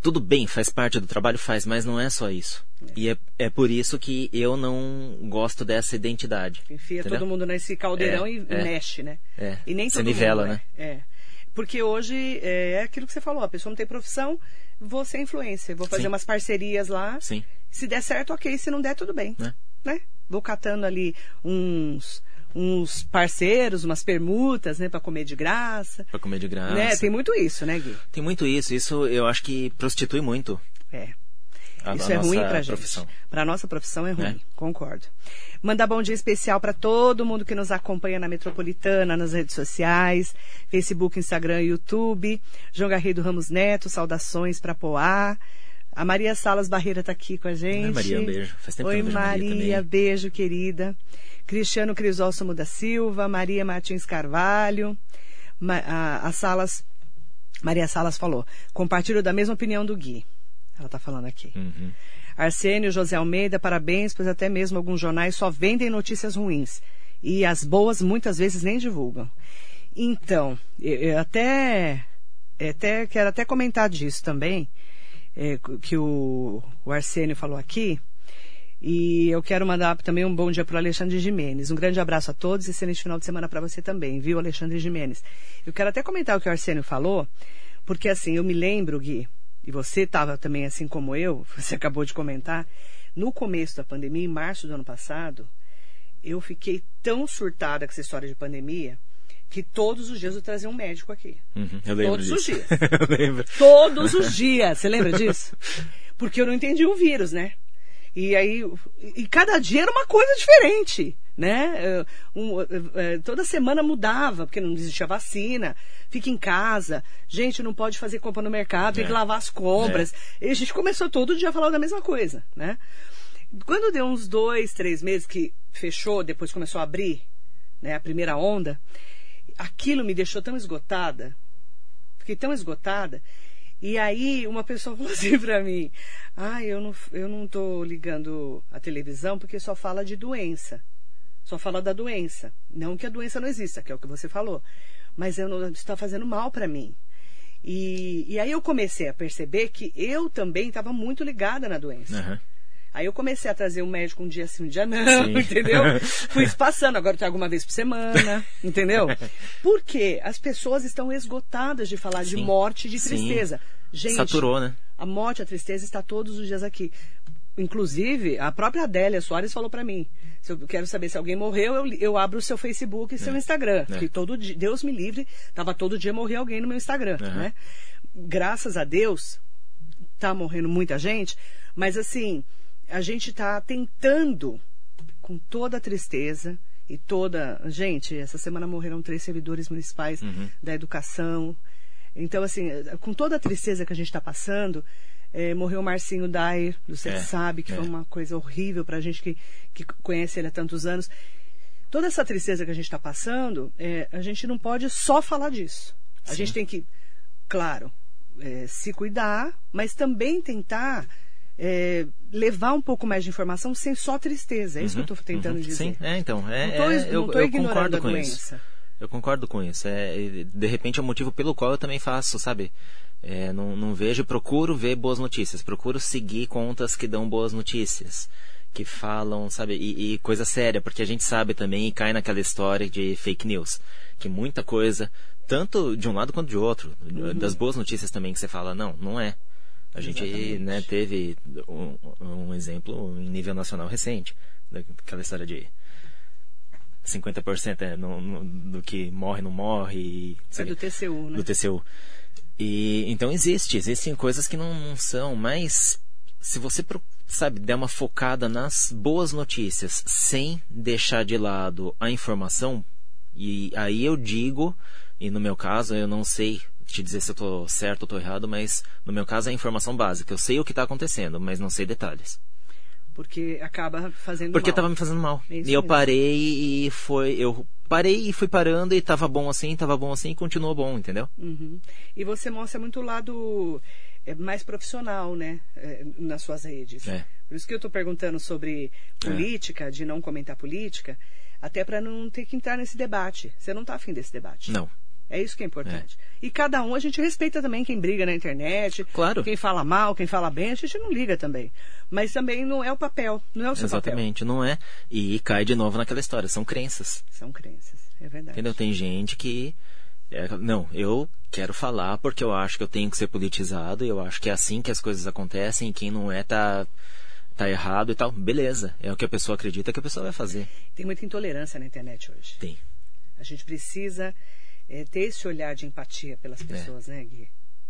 [0.00, 2.64] Tudo bem, faz parte do trabalho, faz, mas não é só isso.
[2.96, 6.60] E é, é por isso que eu não gosto dessa identidade.
[6.68, 7.20] Enfia entendeu?
[7.20, 8.62] todo mundo nesse caldeirão É, e é.
[8.64, 9.18] mexe, né?
[9.38, 9.58] É.
[9.64, 10.60] E nem Você nivela, mundo né?
[10.76, 10.98] É.
[11.52, 11.54] é.
[11.54, 14.38] Porque hoje é aquilo que você falou, a pessoa não tem profissão,
[14.80, 16.08] vou ser influencer, vou fazer Sim.
[16.08, 17.18] umas parcerias lá.
[17.20, 17.44] Sim.
[17.70, 18.56] Se der certo, ok.
[18.58, 19.36] Se não der, tudo bem.
[19.38, 19.54] Né?
[19.84, 20.00] Né?
[20.28, 22.22] Vou catando ali uns,
[22.54, 24.88] uns parceiros, umas permutas, né?
[24.88, 26.04] Pra comer de graça.
[26.10, 26.74] Pra comer de graça.
[26.74, 26.96] Né?
[26.96, 27.96] Tem muito isso, né, Gui?
[28.10, 28.74] Tem muito isso.
[28.74, 30.60] Isso eu acho que prostitui muito
[30.92, 31.08] É.
[31.84, 33.02] a, Isso a é ruim pra profissão.
[33.04, 33.12] gente.
[33.30, 34.36] Pra nossa profissão é ruim, É.
[34.56, 35.06] concordo.
[35.62, 40.34] Mandar bom dia especial para todo mundo que nos acompanha na Metropolitana, nas redes sociais,
[40.68, 42.40] Facebook, Instagram, YouTube.
[42.72, 45.36] João Garrido Ramos Neto, saudações para Poá.
[45.94, 47.86] A Maria Salas Barreira tá aqui com a gente.
[47.86, 48.54] Oi, Maria, beijo.
[48.60, 50.96] Faz tempo que Oi, eu vejo a Maria Maria, beijo, querida.
[51.46, 54.96] Cristiano Crisóstomo da Silva, Maria Martins Carvalho,
[55.60, 56.82] Ma- a, a Salas,
[57.62, 60.24] Maria Salas falou, compartilho da mesma opinião do Gui.
[60.78, 61.52] Ela tá falando aqui.
[61.54, 61.90] Uhum.
[62.36, 66.80] Arsênio José Almeida, parabéns, pois até mesmo alguns jornais só vendem notícias ruins.
[67.22, 69.30] E as boas muitas vezes nem divulgam.
[69.94, 72.04] Então, eu, eu até,
[72.58, 74.68] eu até quero até comentar disso também,
[75.36, 78.00] é, que o, o Arsênio falou aqui.
[78.80, 81.70] E eu quero mandar também um bom dia para o Alexandre Jimenez.
[81.70, 84.78] Um grande abraço a todos e excelente final de semana para você também, viu, Alexandre
[84.80, 85.22] Jimenez?
[85.64, 87.28] Eu quero até comentar o que o Arsênio falou,
[87.86, 89.28] porque assim, eu me lembro, Gui,
[89.64, 92.66] e você estava também assim como eu, você acabou de comentar,
[93.14, 95.48] no começo da pandemia, em março do ano passado,
[96.24, 98.98] eu fiquei tão surtada com essa história de pandemia
[99.50, 101.36] que todos os dias eu trazia um médico aqui.
[101.54, 102.66] Uhum, eu lembro Todos os disso.
[102.66, 102.80] dias.
[103.10, 103.44] eu lembro.
[103.58, 104.78] Todos os dias.
[104.78, 105.54] Você lembra disso?
[106.16, 107.52] Porque eu não entendi o vírus, né?
[108.14, 108.64] E aí,
[109.16, 111.16] e cada dia era uma coisa diferente.
[111.36, 112.04] né?
[112.34, 112.56] Um,
[113.24, 115.74] toda semana mudava, porque não existia vacina.
[116.10, 117.02] Fica em casa.
[117.26, 119.06] Gente, não pode fazer compra no mercado, tem é.
[119.06, 120.12] que lavar as compras.
[120.40, 120.48] É.
[120.48, 122.78] E a gente começou todo dia a falar da mesma coisa, né?
[123.66, 127.22] Quando deu uns dois, três meses que fechou, depois começou a abrir,
[127.82, 128.80] né, a primeira onda,
[129.58, 131.36] aquilo me deixou tão esgotada.
[132.18, 133.22] Fiquei tão esgotada.
[133.82, 135.90] E aí uma pessoa falou assim para mim:
[136.36, 140.80] "Ah, eu não eu não tô ligando a televisão porque só fala de doença.
[141.44, 142.52] Só fala da doença.
[142.70, 144.62] Não que a doença não exista, que é o que você falou,
[145.16, 146.94] mas eu não está fazendo mal para mim.
[147.64, 152.16] E, e aí eu comecei a perceber que eu também estava muito ligada na doença.
[152.16, 152.38] Uhum.
[152.94, 155.32] Aí eu comecei a trazer o um médico um dia sim, um dia não, sim.
[155.38, 155.82] entendeu?
[156.28, 159.06] Fui espaçando, agora eu trago uma vez por semana, entendeu?
[159.62, 162.36] Porque as pessoas estão esgotadas de falar sim.
[162.36, 163.58] de morte e de tristeza.
[163.58, 163.82] Sim.
[163.94, 164.74] Gente, Saturou, né?
[164.96, 166.92] A morte, a tristeza está todos os dias aqui.
[167.56, 170.06] Inclusive, a própria Adélia Soares falou para mim:
[170.40, 173.34] se eu quero saber se alguém morreu, eu, eu abro o seu Facebook e seu
[173.34, 173.38] é.
[173.38, 173.84] Instagram.
[173.90, 173.98] É.
[173.98, 177.34] Que todo dia, Deus me livre, tava todo dia morrer alguém no meu Instagram, uhum.
[177.34, 177.54] né?
[178.14, 179.38] Graças a Deus,
[180.18, 181.36] tá morrendo muita gente,
[181.74, 182.42] mas assim,
[182.92, 184.60] a gente está tentando,
[185.22, 187.60] com toda a tristeza e toda.
[187.66, 190.48] Gente, essa semana morreram três servidores municipais uhum.
[190.62, 191.56] da educação.
[192.14, 192.68] Então, assim,
[193.00, 194.84] com toda a tristeza que a gente está passando,
[195.32, 197.76] é, morreu o Marcinho Dyer, do Você é, Sabe, que é.
[197.76, 199.38] foi uma coisa horrível para a gente que,
[199.72, 201.08] que conhece ele há tantos anos.
[201.90, 205.48] Toda essa tristeza que a gente está passando, é, a gente não pode só falar
[205.48, 205.96] disso.
[206.26, 206.36] A Sim.
[206.36, 206.84] gente tem que,
[207.48, 207.90] claro,
[208.38, 211.08] é, se cuidar, mas também tentar
[211.58, 214.80] é, levar um pouco mais de informação sem só tristeza.
[214.80, 215.76] É isso uhum, que eu estou tentando uhum, dizer.
[215.76, 216.48] Sim, é, então.
[216.48, 216.76] É, não
[217.26, 218.54] tô, é, eu, concordo com isso.
[218.98, 219.88] Eu concordo com isso.
[219.88, 222.72] É, de repente é o motivo pelo qual eu também faço, sabe?
[223.22, 228.28] É, não, não vejo, procuro ver boas notícias, procuro seguir contas que dão boas notícias,
[228.74, 232.40] que falam, sabe, e, e, coisa séria, porque a gente sabe também e cai naquela
[232.40, 233.80] história de fake news,
[234.18, 235.08] que muita coisa,
[235.46, 237.32] tanto de um lado quanto de outro, uhum.
[237.32, 239.36] das boas notícias também que você fala, não, não é.
[239.94, 241.36] A gente né, teve
[241.68, 244.34] um, um, exemplo em nível nacional recente,
[244.70, 245.68] daquela história de
[247.04, 250.36] 50% é no, no, do que morre não morre.
[250.56, 251.36] É do TCU, né?
[251.36, 251.84] Do TCU.
[252.58, 256.00] E, então existe, existem coisas que não, não são, mas
[256.40, 256.84] se você
[257.26, 262.84] sabe der uma focada nas boas notícias sem deixar de lado a informação,
[263.34, 264.76] e aí eu digo,
[265.18, 266.60] e no meu caso eu não sei
[266.92, 269.96] te dizer se eu estou certo ou estou errado, mas no meu caso é informação
[269.96, 270.32] básica.
[270.32, 272.38] Eu sei o que está acontecendo, mas não sei detalhes.
[273.14, 274.72] Porque acaba fazendo Porque mal.
[274.72, 275.42] estava me fazendo mal.
[275.50, 277.34] É e eu parei e foi.
[277.34, 280.96] Eu parei e fui parando e estava bom assim, estava bom assim e continuou bom,
[280.96, 281.28] entendeu?
[281.36, 281.78] Uhum.
[282.16, 283.82] E você mostra muito o lado
[284.24, 285.60] é, mais profissional, né?
[285.76, 287.06] É, nas suas redes.
[287.06, 287.24] É.
[287.48, 291.18] Por isso que eu estou perguntando sobre política, de não comentar política,
[291.60, 293.52] até para não ter que entrar nesse debate.
[293.58, 294.72] Você não está afim desse debate.
[294.72, 294.88] Não.
[295.32, 296.18] É isso que é importante.
[296.20, 296.46] É.
[296.46, 299.02] E cada um, a gente respeita também quem briga na internet.
[299.14, 299.42] Claro.
[299.42, 301.72] Quem fala mal, quem fala bem, a gente não liga também.
[302.10, 304.54] Mas também não é o papel, não é o seu Exatamente, papel.
[304.54, 304.78] não é.
[305.10, 307.24] E cai de novo naquela história, são crenças.
[307.30, 308.50] São crenças, é verdade.
[308.50, 308.74] Entendeu?
[308.74, 309.74] Tem gente que.
[310.30, 314.08] É, não, eu quero falar porque eu acho que eu tenho que ser politizado, e
[314.08, 316.86] eu acho que é assim que as coisas acontecem, e quem não é tá
[317.56, 318.30] tá errado e tal.
[318.30, 320.68] Beleza, é o que a pessoa acredita que a pessoa vai fazer.
[320.94, 322.56] Tem muita intolerância na internet hoje.
[322.58, 322.78] Tem.
[323.38, 324.34] A gente precisa
[324.92, 326.64] é, ter esse olhar de empatia pelas é.
[326.64, 327.14] pessoas, é.
[327.14, 327.48] né, Gui?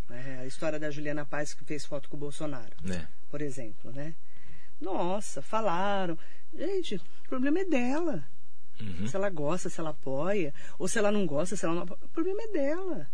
[0.09, 3.07] É, a história da Juliana Paz que fez foto com o Bolsonaro, é.
[3.29, 4.15] por exemplo, né?
[4.81, 6.17] Nossa, falaram.
[6.55, 8.25] Gente, o problema é dela.
[8.81, 9.07] Uhum.
[9.07, 12.01] Se ela gosta, se ela apoia, ou se ela não gosta, se ela não apoia.
[12.03, 13.09] O problema é dela.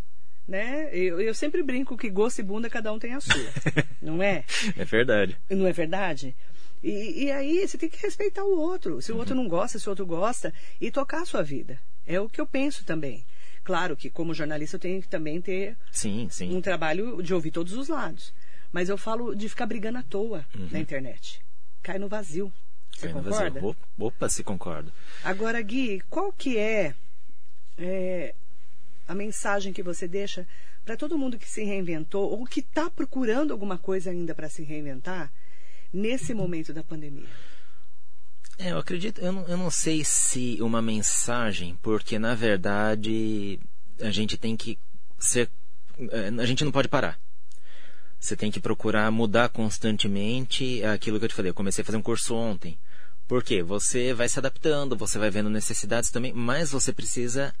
[0.47, 0.89] Né?
[0.91, 3.35] Eu, eu sempre brinco que gosto e bunda cada um tem a sua.
[4.01, 4.43] não é?
[4.75, 5.37] É verdade.
[5.49, 6.35] Não é verdade?
[6.83, 9.01] E, e, aí você tem que respeitar o outro.
[9.01, 11.79] Se o outro não gosta, se o outro gosta, e tocar a sua vida.
[12.05, 13.23] É o que eu penso também.
[13.69, 16.57] Claro que, como jornalista, eu tenho que também ter sim, sim.
[16.57, 18.33] um trabalho de ouvir todos os lados.
[18.71, 20.69] Mas eu falo de ficar brigando à toa uhum.
[20.71, 21.39] na internet.
[21.83, 22.51] Cai no vazio.
[22.91, 23.61] Você Cai concorda?
[23.61, 23.77] Vazio.
[23.99, 24.91] Opa, se concordo.
[25.23, 26.95] Agora, Gui, qual que é,
[27.77, 28.33] é
[29.07, 30.47] a mensagem que você deixa
[30.83, 34.63] para todo mundo que se reinventou ou que está procurando alguma coisa ainda para se
[34.63, 35.31] reinventar
[35.93, 37.29] nesse momento da pandemia?
[38.61, 43.57] É, eu acredito, eu não, eu não sei se uma mensagem, porque na verdade
[44.01, 44.77] a gente tem que
[45.17, 45.49] ser.
[46.11, 47.17] É, a gente não pode parar.
[48.19, 51.51] Você tem que procurar mudar constantemente aquilo que eu te falei.
[51.51, 52.77] Eu comecei a fazer um curso ontem.
[53.29, 53.63] Por quê?
[53.63, 57.55] Você vai se adaptando, você vai vendo necessidades também, mas você precisa.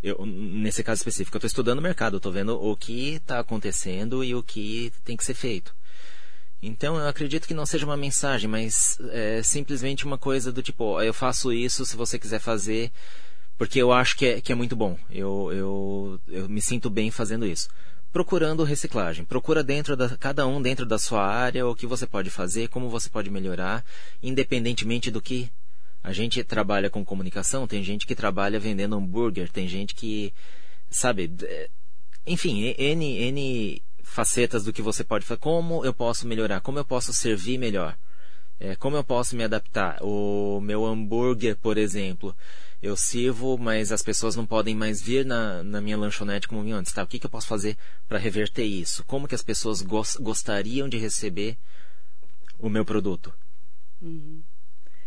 [0.00, 4.22] Eu, nesse caso específico, eu estou estudando o mercado, estou vendo o que está acontecendo
[4.22, 5.74] e o que tem que ser feito.
[6.66, 10.84] Então eu acredito que não seja uma mensagem, mas é simplesmente uma coisa do tipo,
[10.84, 12.90] ó, eu faço isso se você quiser fazer,
[13.58, 14.96] porque eu acho que é, que é muito bom.
[15.10, 17.68] Eu, eu, eu me sinto bem fazendo isso.
[18.10, 19.26] Procurando reciclagem.
[19.26, 22.88] Procura dentro da, cada um dentro da sua área o que você pode fazer, como
[22.88, 23.84] você pode melhorar,
[24.22, 25.50] independentemente do que
[26.02, 30.32] a gente trabalha com comunicação, tem gente que trabalha vendendo hambúrguer, tem gente que,
[30.90, 31.30] sabe,
[32.26, 35.40] enfim, N, N facetas do que você pode fazer.
[35.40, 36.60] Como eu posso melhorar?
[36.60, 37.96] Como eu posso servir melhor?
[38.60, 39.98] É, como eu posso me adaptar?
[40.00, 42.34] O meu hambúrguer, por exemplo,
[42.82, 46.78] eu sirvo, mas as pessoas não podem mais vir na, na minha lanchonete como vinham
[46.78, 46.92] antes.
[46.92, 47.02] Tá?
[47.02, 47.76] O que, que eu posso fazer
[48.08, 49.04] para reverter isso?
[49.04, 51.56] Como que as pessoas gos, gostariam de receber
[52.58, 53.32] o meu produto?
[54.00, 54.42] Uhum.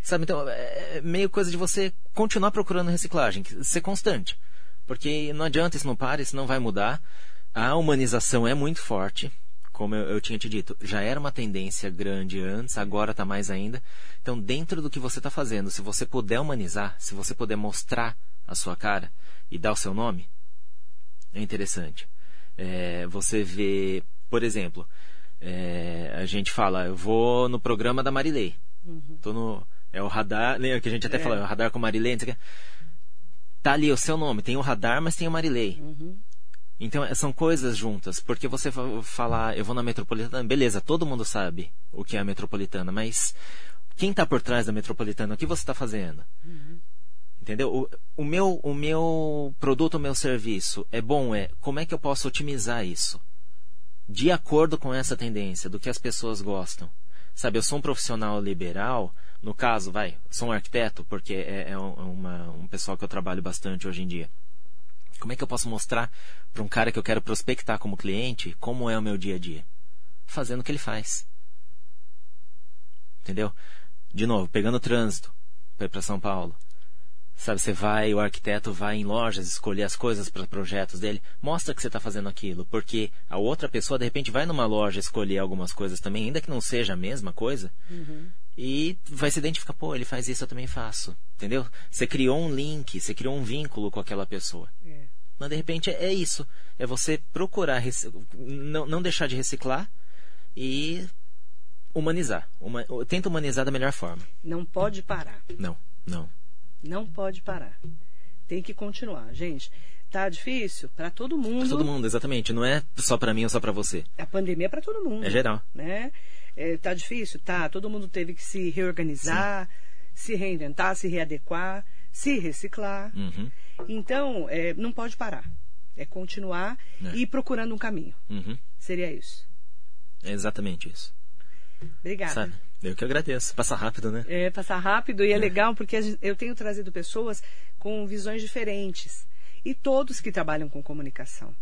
[0.02, 4.40] Sabe, então, é meio coisa de você continuar procurando reciclagem, ser constante.
[4.86, 7.02] Porque não adianta, isso não para, isso não vai mudar.
[7.58, 9.32] A humanização é muito forte,
[9.74, 10.78] como eu, eu tinha te dito.
[10.80, 13.82] Já era uma tendência grande antes, agora está mais ainda.
[14.22, 18.16] Então, dentro do que você está fazendo, se você puder humanizar, se você puder mostrar
[18.46, 19.12] a sua cara
[19.50, 20.30] e dar o seu nome,
[21.34, 22.08] é interessante.
[22.56, 24.88] É, você vê, por exemplo,
[25.42, 28.56] é, a gente fala, eu vou no programa da Marilei.
[28.86, 29.18] Uhum.
[29.20, 31.20] Tô no, é o radar, né, que a gente até é.
[31.20, 32.42] fala, é o radar com Marilei, não sei o que
[33.68, 34.42] tá ali o seu nome.
[34.42, 35.78] Tem o radar, mas tem o Marilei.
[35.82, 36.18] Uhum.
[36.80, 38.20] Então é, são coisas juntas.
[38.20, 38.72] Porque você
[39.04, 43.34] falar, eu vou na metropolitana, beleza, todo mundo sabe o que é a metropolitana, mas
[43.96, 45.34] quem está por trás da metropolitana?
[45.34, 46.24] O que você está fazendo?
[46.46, 46.80] Uhum.
[47.42, 47.74] Entendeu?
[47.74, 51.94] O, o, meu, o meu produto, o meu serviço é bom, é como é que
[51.94, 53.20] eu posso otimizar isso?
[54.08, 56.90] De acordo com essa tendência, do que as pessoas gostam.
[57.34, 61.78] Sabe, eu sou um profissional liberal, no caso, vai, sou um arquiteto, porque é, é
[61.78, 64.30] uma, um pessoal que eu trabalho bastante hoje em dia.
[65.20, 66.12] Como é que eu posso mostrar
[66.54, 69.40] para um cara que eu quero prospectar como cliente como é o meu dia a
[69.40, 69.66] dia?
[70.26, 71.26] Fazendo o que ele faz.
[73.22, 73.54] Entendeu?
[74.14, 75.34] De novo, pegando o trânsito
[75.78, 76.56] para ir para São Paulo.
[77.36, 81.22] Sabe, você vai, o arquiteto vai em lojas escolher as coisas para projetos dele.
[81.40, 85.00] Mostra que você está fazendo aquilo, porque a outra pessoa de repente vai numa loja
[85.00, 87.72] escolher algumas coisas também, ainda que não seja a mesma coisa.
[87.92, 88.28] Uhum
[88.58, 91.16] e vai se identificar, pô, ele faz isso, eu também faço.
[91.36, 91.68] Entendeu?
[91.92, 94.68] Você criou um link, você criou um vínculo com aquela pessoa.
[94.84, 95.07] É.
[95.40, 96.48] Mas de repente é isso.
[96.80, 97.82] É você procurar
[98.34, 99.90] não, não deixar de reciclar
[100.56, 101.08] e
[101.94, 102.50] humanizar.
[102.60, 104.24] Uma, tenta humanizar da melhor forma.
[104.44, 105.42] Não pode parar.
[105.58, 106.30] Não, não.
[106.82, 107.80] Não pode parar.
[108.48, 109.34] Tem que continuar.
[109.34, 109.72] Gente,
[110.10, 111.60] tá difícil para todo mundo.
[111.60, 112.54] Para todo mundo, exatamente.
[112.54, 114.04] Não é só para mim ou só para você.
[114.18, 115.26] A pandemia é para todo mundo.
[115.26, 115.62] É geral.
[115.74, 116.12] Né?
[116.56, 117.40] É, tá difícil?
[117.44, 117.68] Tá.
[117.70, 119.68] Todo mundo teve que se reorganizar,
[120.14, 120.34] Sim.
[120.34, 123.12] se reinventar, se readequar, se reciclar.
[123.16, 123.52] Uhum.
[123.88, 125.50] Então, é, não pode parar.
[125.96, 127.16] É continuar é.
[127.16, 128.14] e ir procurando um caminho.
[128.30, 128.58] Uhum.
[128.78, 129.48] Seria isso.
[130.24, 131.14] É exatamente isso.
[132.00, 132.34] Obrigada.
[132.34, 132.54] Sabe?
[132.82, 133.56] Eu que agradeço.
[133.56, 134.26] Passa rápido, né?
[134.28, 135.38] É, passa rápido e é, é.
[135.38, 137.42] legal porque eu tenho trazido pessoas
[137.80, 139.28] com visões diferentes.
[139.66, 141.54] E todos que trabalham com comunicação.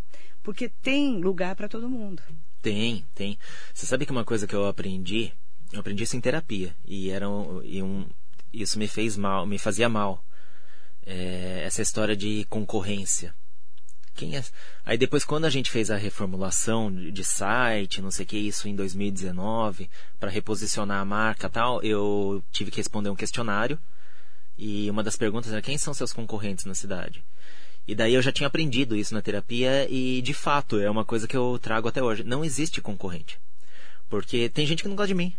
[0.44, 2.22] Porque tem lugar para todo mundo.
[2.62, 3.38] Tem, tem.
[3.74, 5.32] Você sabe que uma coisa que eu aprendi,
[5.72, 8.06] eu aprendi isso em terapia e era um, e um
[8.52, 10.24] isso me fez mal, me fazia mal.
[11.06, 13.34] É, essa história de concorrência.
[14.22, 14.44] É?
[14.86, 18.38] Aí depois quando a gente fez a reformulação de, de site, não sei o que,
[18.38, 23.78] isso em 2019, para reposicionar a marca tal, eu tive que responder um questionário.
[24.58, 27.22] E uma das perguntas era quem são seus concorrentes na cidade?
[27.88, 31.28] E daí eu já tinha aprendido isso na terapia e, de fato, é uma coisa
[31.28, 32.24] que eu trago até hoje.
[32.24, 33.38] Não existe concorrente.
[34.10, 35.36] Porque tem gente que não gosta de mim.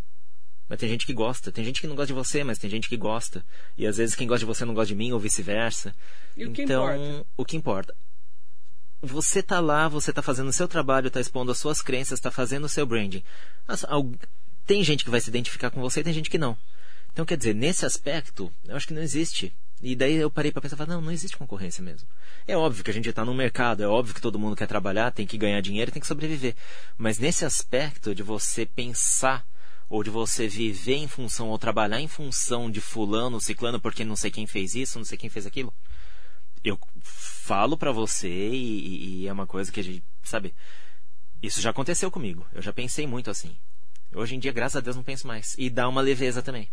[0.69, 1.53] Mas tem gente que gosta.
[1.53, 3.45] Tem gente que não gosta de você, mas tem gente que gosta.
[3.77, 5.95] E às vezes quem gosta de você não gosta de mim, ou vice-versa.
[6.37, 7.27] E o que então, importa?
[7.37, 7.95] o que importa?
[9.03, 12.31] Você tá lá, você tá fazendo o seu trabalho, tá expondo as suas crenças, tá
[12.31, 13.23] fazendo o seu branding.
[14.67, 16.57] Tem gente que vai se identificar com você e tem gente que não.
[17.13, 20.63] Então, quer dizer, nesse aspecto, eu acho que não existe e daí eu parei para
[20.63, 22.09] pensar, não, não existe concorrência mesmo.
[22.47, 25.11] É óbvio que a gente está no mercado, é óbvio que todo mundo quer trabalhar,
[25.11, 26.55] tem que ganhar dinheiro, tem que sobreviver.
[26.97, 29.47] Mas nesse aspecto de você pensar
[29.89, 34.17] ou de você viver em função ou trabalhar em função de fulano, ciclano, porque não
[34.17, 35.73] sei quem fez isso, não sei quem fez aquilo,
[36.65, 40.55] eu falo para você e, e, é uma coisa que a gente, sabe,
[41.43, 42.45] isso já aconteceu comigo.
[42.53, 43.57] Eu já pensei muito assim.
[44.15, 45.55] Hoje em dia, graças a Deus, não penso mais.
[45.59, 46.69] E dá uma leveza também.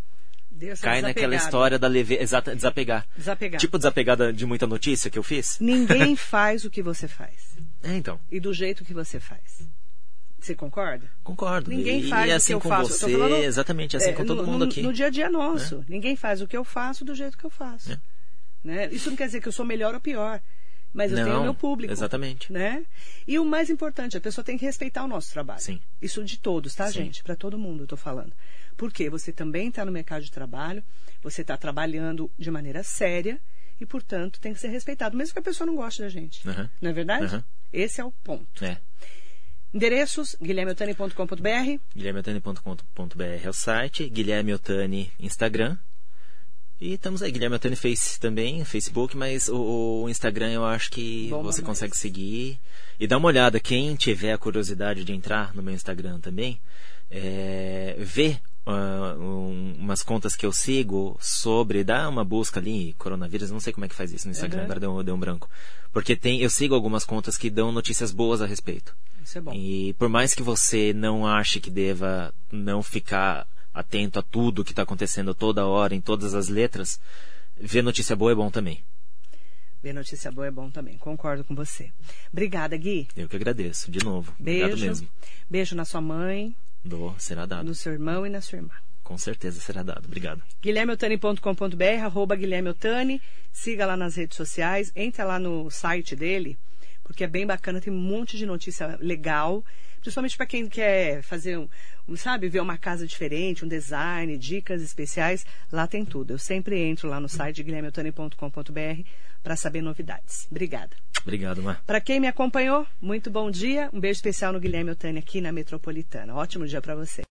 [0.50, 2.16] Deus Cai naquela história da leve...
[2.16, 3.06] Exata, desapegar.
[3.16, 3.60] Desapegar.
[3.60, 5.58] Tipo desapegada de muita notícia que eu fiz.
[5.60, 7.56] Ninguém faz o que você faz.
[7.82, 8.18] É, então.
[8.30, 9.68] E do jeito que você faz.
[10.44, 11.10] Você concorda?
[11.22, 11.70] Concordo.
[11.70, 12.92] Ninguém e, faz e assim o que eu eu faço.
[12.92, 14.82] Você, falando, exatamente, assim é, com todo no, mundo aqui.
[14.82, 15.76] No dia a dia nosso.
[15.76, 15.92] É.
[15.92, 17.92] Ninguém faz o que eu faço do jeito que eu faço.
[17.92, 18.00] É.
[18.62, 18.88] Né?
[18.92, 20.40] Isso não quer dizer que eu sou melhor ou pior.
[20.92, 21.92] mas eu Não, tenho o meu público.
[21.92, 22.52] exatamente.
[22.52, 22.84] Né?
[23.26, 25.60] E o mais importante, a pessoa tem que respeitar o nosso trabalho.
[25.60, 25.80] Sim.
[26.00, 27.04] Isso de todos, tá, Sim.
[27.04, 27.22] gente?
[27.22, 28.32] Para todo mundo eu tô falando.
[28.76, 30.84] Porque você também está no mercado de trabalho,
[31.22, 33.40] você está trabalhando de maneira séria
[33.80, 36.46] e, portanto, tem que ser respeitado, mesmo que a pessoa não goste da gente.
[36.48, 36.70] Aham.
[36.82, 37.24] Não é verdade?
[37.24, 37.44] Aham.
[37.72, 38.64] Esse é o ponto.
[38.64, 38.78] É.
[39.74, 41.78] Endereços, guilhermeotani.com.br.
[41.96, 45.76] guilhermeotani.com.br é o site, Guilherme Otani Instagram.
[46.80, 51.26] E estamos aí, Guilherme Otani Face também, Facebook, mas o, o Instagram eu acho que
[51.28, 51.66] Bomba você mais.
[51.70, 52.60] consegue seguir.
[53.00, 56.60] E dá uma olhada, quem tiver a curiosidade de entrar no meu Instagram também,
[57.10, 63.50] é, vê ah, um- umas contas que eu sigo sobre, dá uma busca ali, coronavírus,
[63.50, 64.64] não sei como é que faz isso no Instagram, Uhum.
[64.66, 65.50] agora deu, deu um branco.
[65.92, 68.94] Porque tem, eu sigo algumas contas que dão notícias boas a respeito.
[69.24, 69.52] Isso é bom.
[69.54, 74.72] E por mais que você não ache que deva não ficar atento a tudo que
[74.72, 77.00] está acontecendo toda hora, em todas as letras,
[77.56, 78.84] ver notícia boa é bom também.
[79.82, 80.96] Ver notícia boa é bom também.
[80.96, 81.90] Concordo com você.
[82.32, 83.08] Obrigada, Gui.
[83.16, 84.32] Eu que agradeço, de novo.
[84.38, 84.86] Obrigado Beijo.
[84.86, 85.08] mesmo.
[85.50, 86.54] Beijo na sua mãe,
[86.84, 87.66] Dou, será dado.
[87.66, 88.70] no seu irmão e na sua irmã.
[89.02, 90.06] Com certeza será dado.
[90.06, 90.42] Obrigado.
[90.62, 93.20] guilhermeotani.com.br, arroba Guilherme Otani.
[93.52, 96.58] Siga lá nas redes sociais, entra lá no site dele,
[97.04, 99.64] porque é bem bacana, tem um monte de notícia legal,
[100.00, 101.68] principalmente para quem quer fazer um,
[102.08, 106.32] um, sabe, ver uma casa diferente, um design, dicas especiais, lá tem tudo.
[106.32, 109.08] Eu sempre entro lá no site guilhermeotani.com.br
[109.42, 110.48] para saber novidades.
[110.50, 110.96] Obrigada.
[111.22, 111.82] Obrigado, Mar.
[111.86, 113.88] Para quem me acompanhou, muito bom dia.
[113.92, 116.34] Um beijo especial no Guilherme Otani aqui na Metropolitana.
[116.34, 117.22] Ótimo dia para você.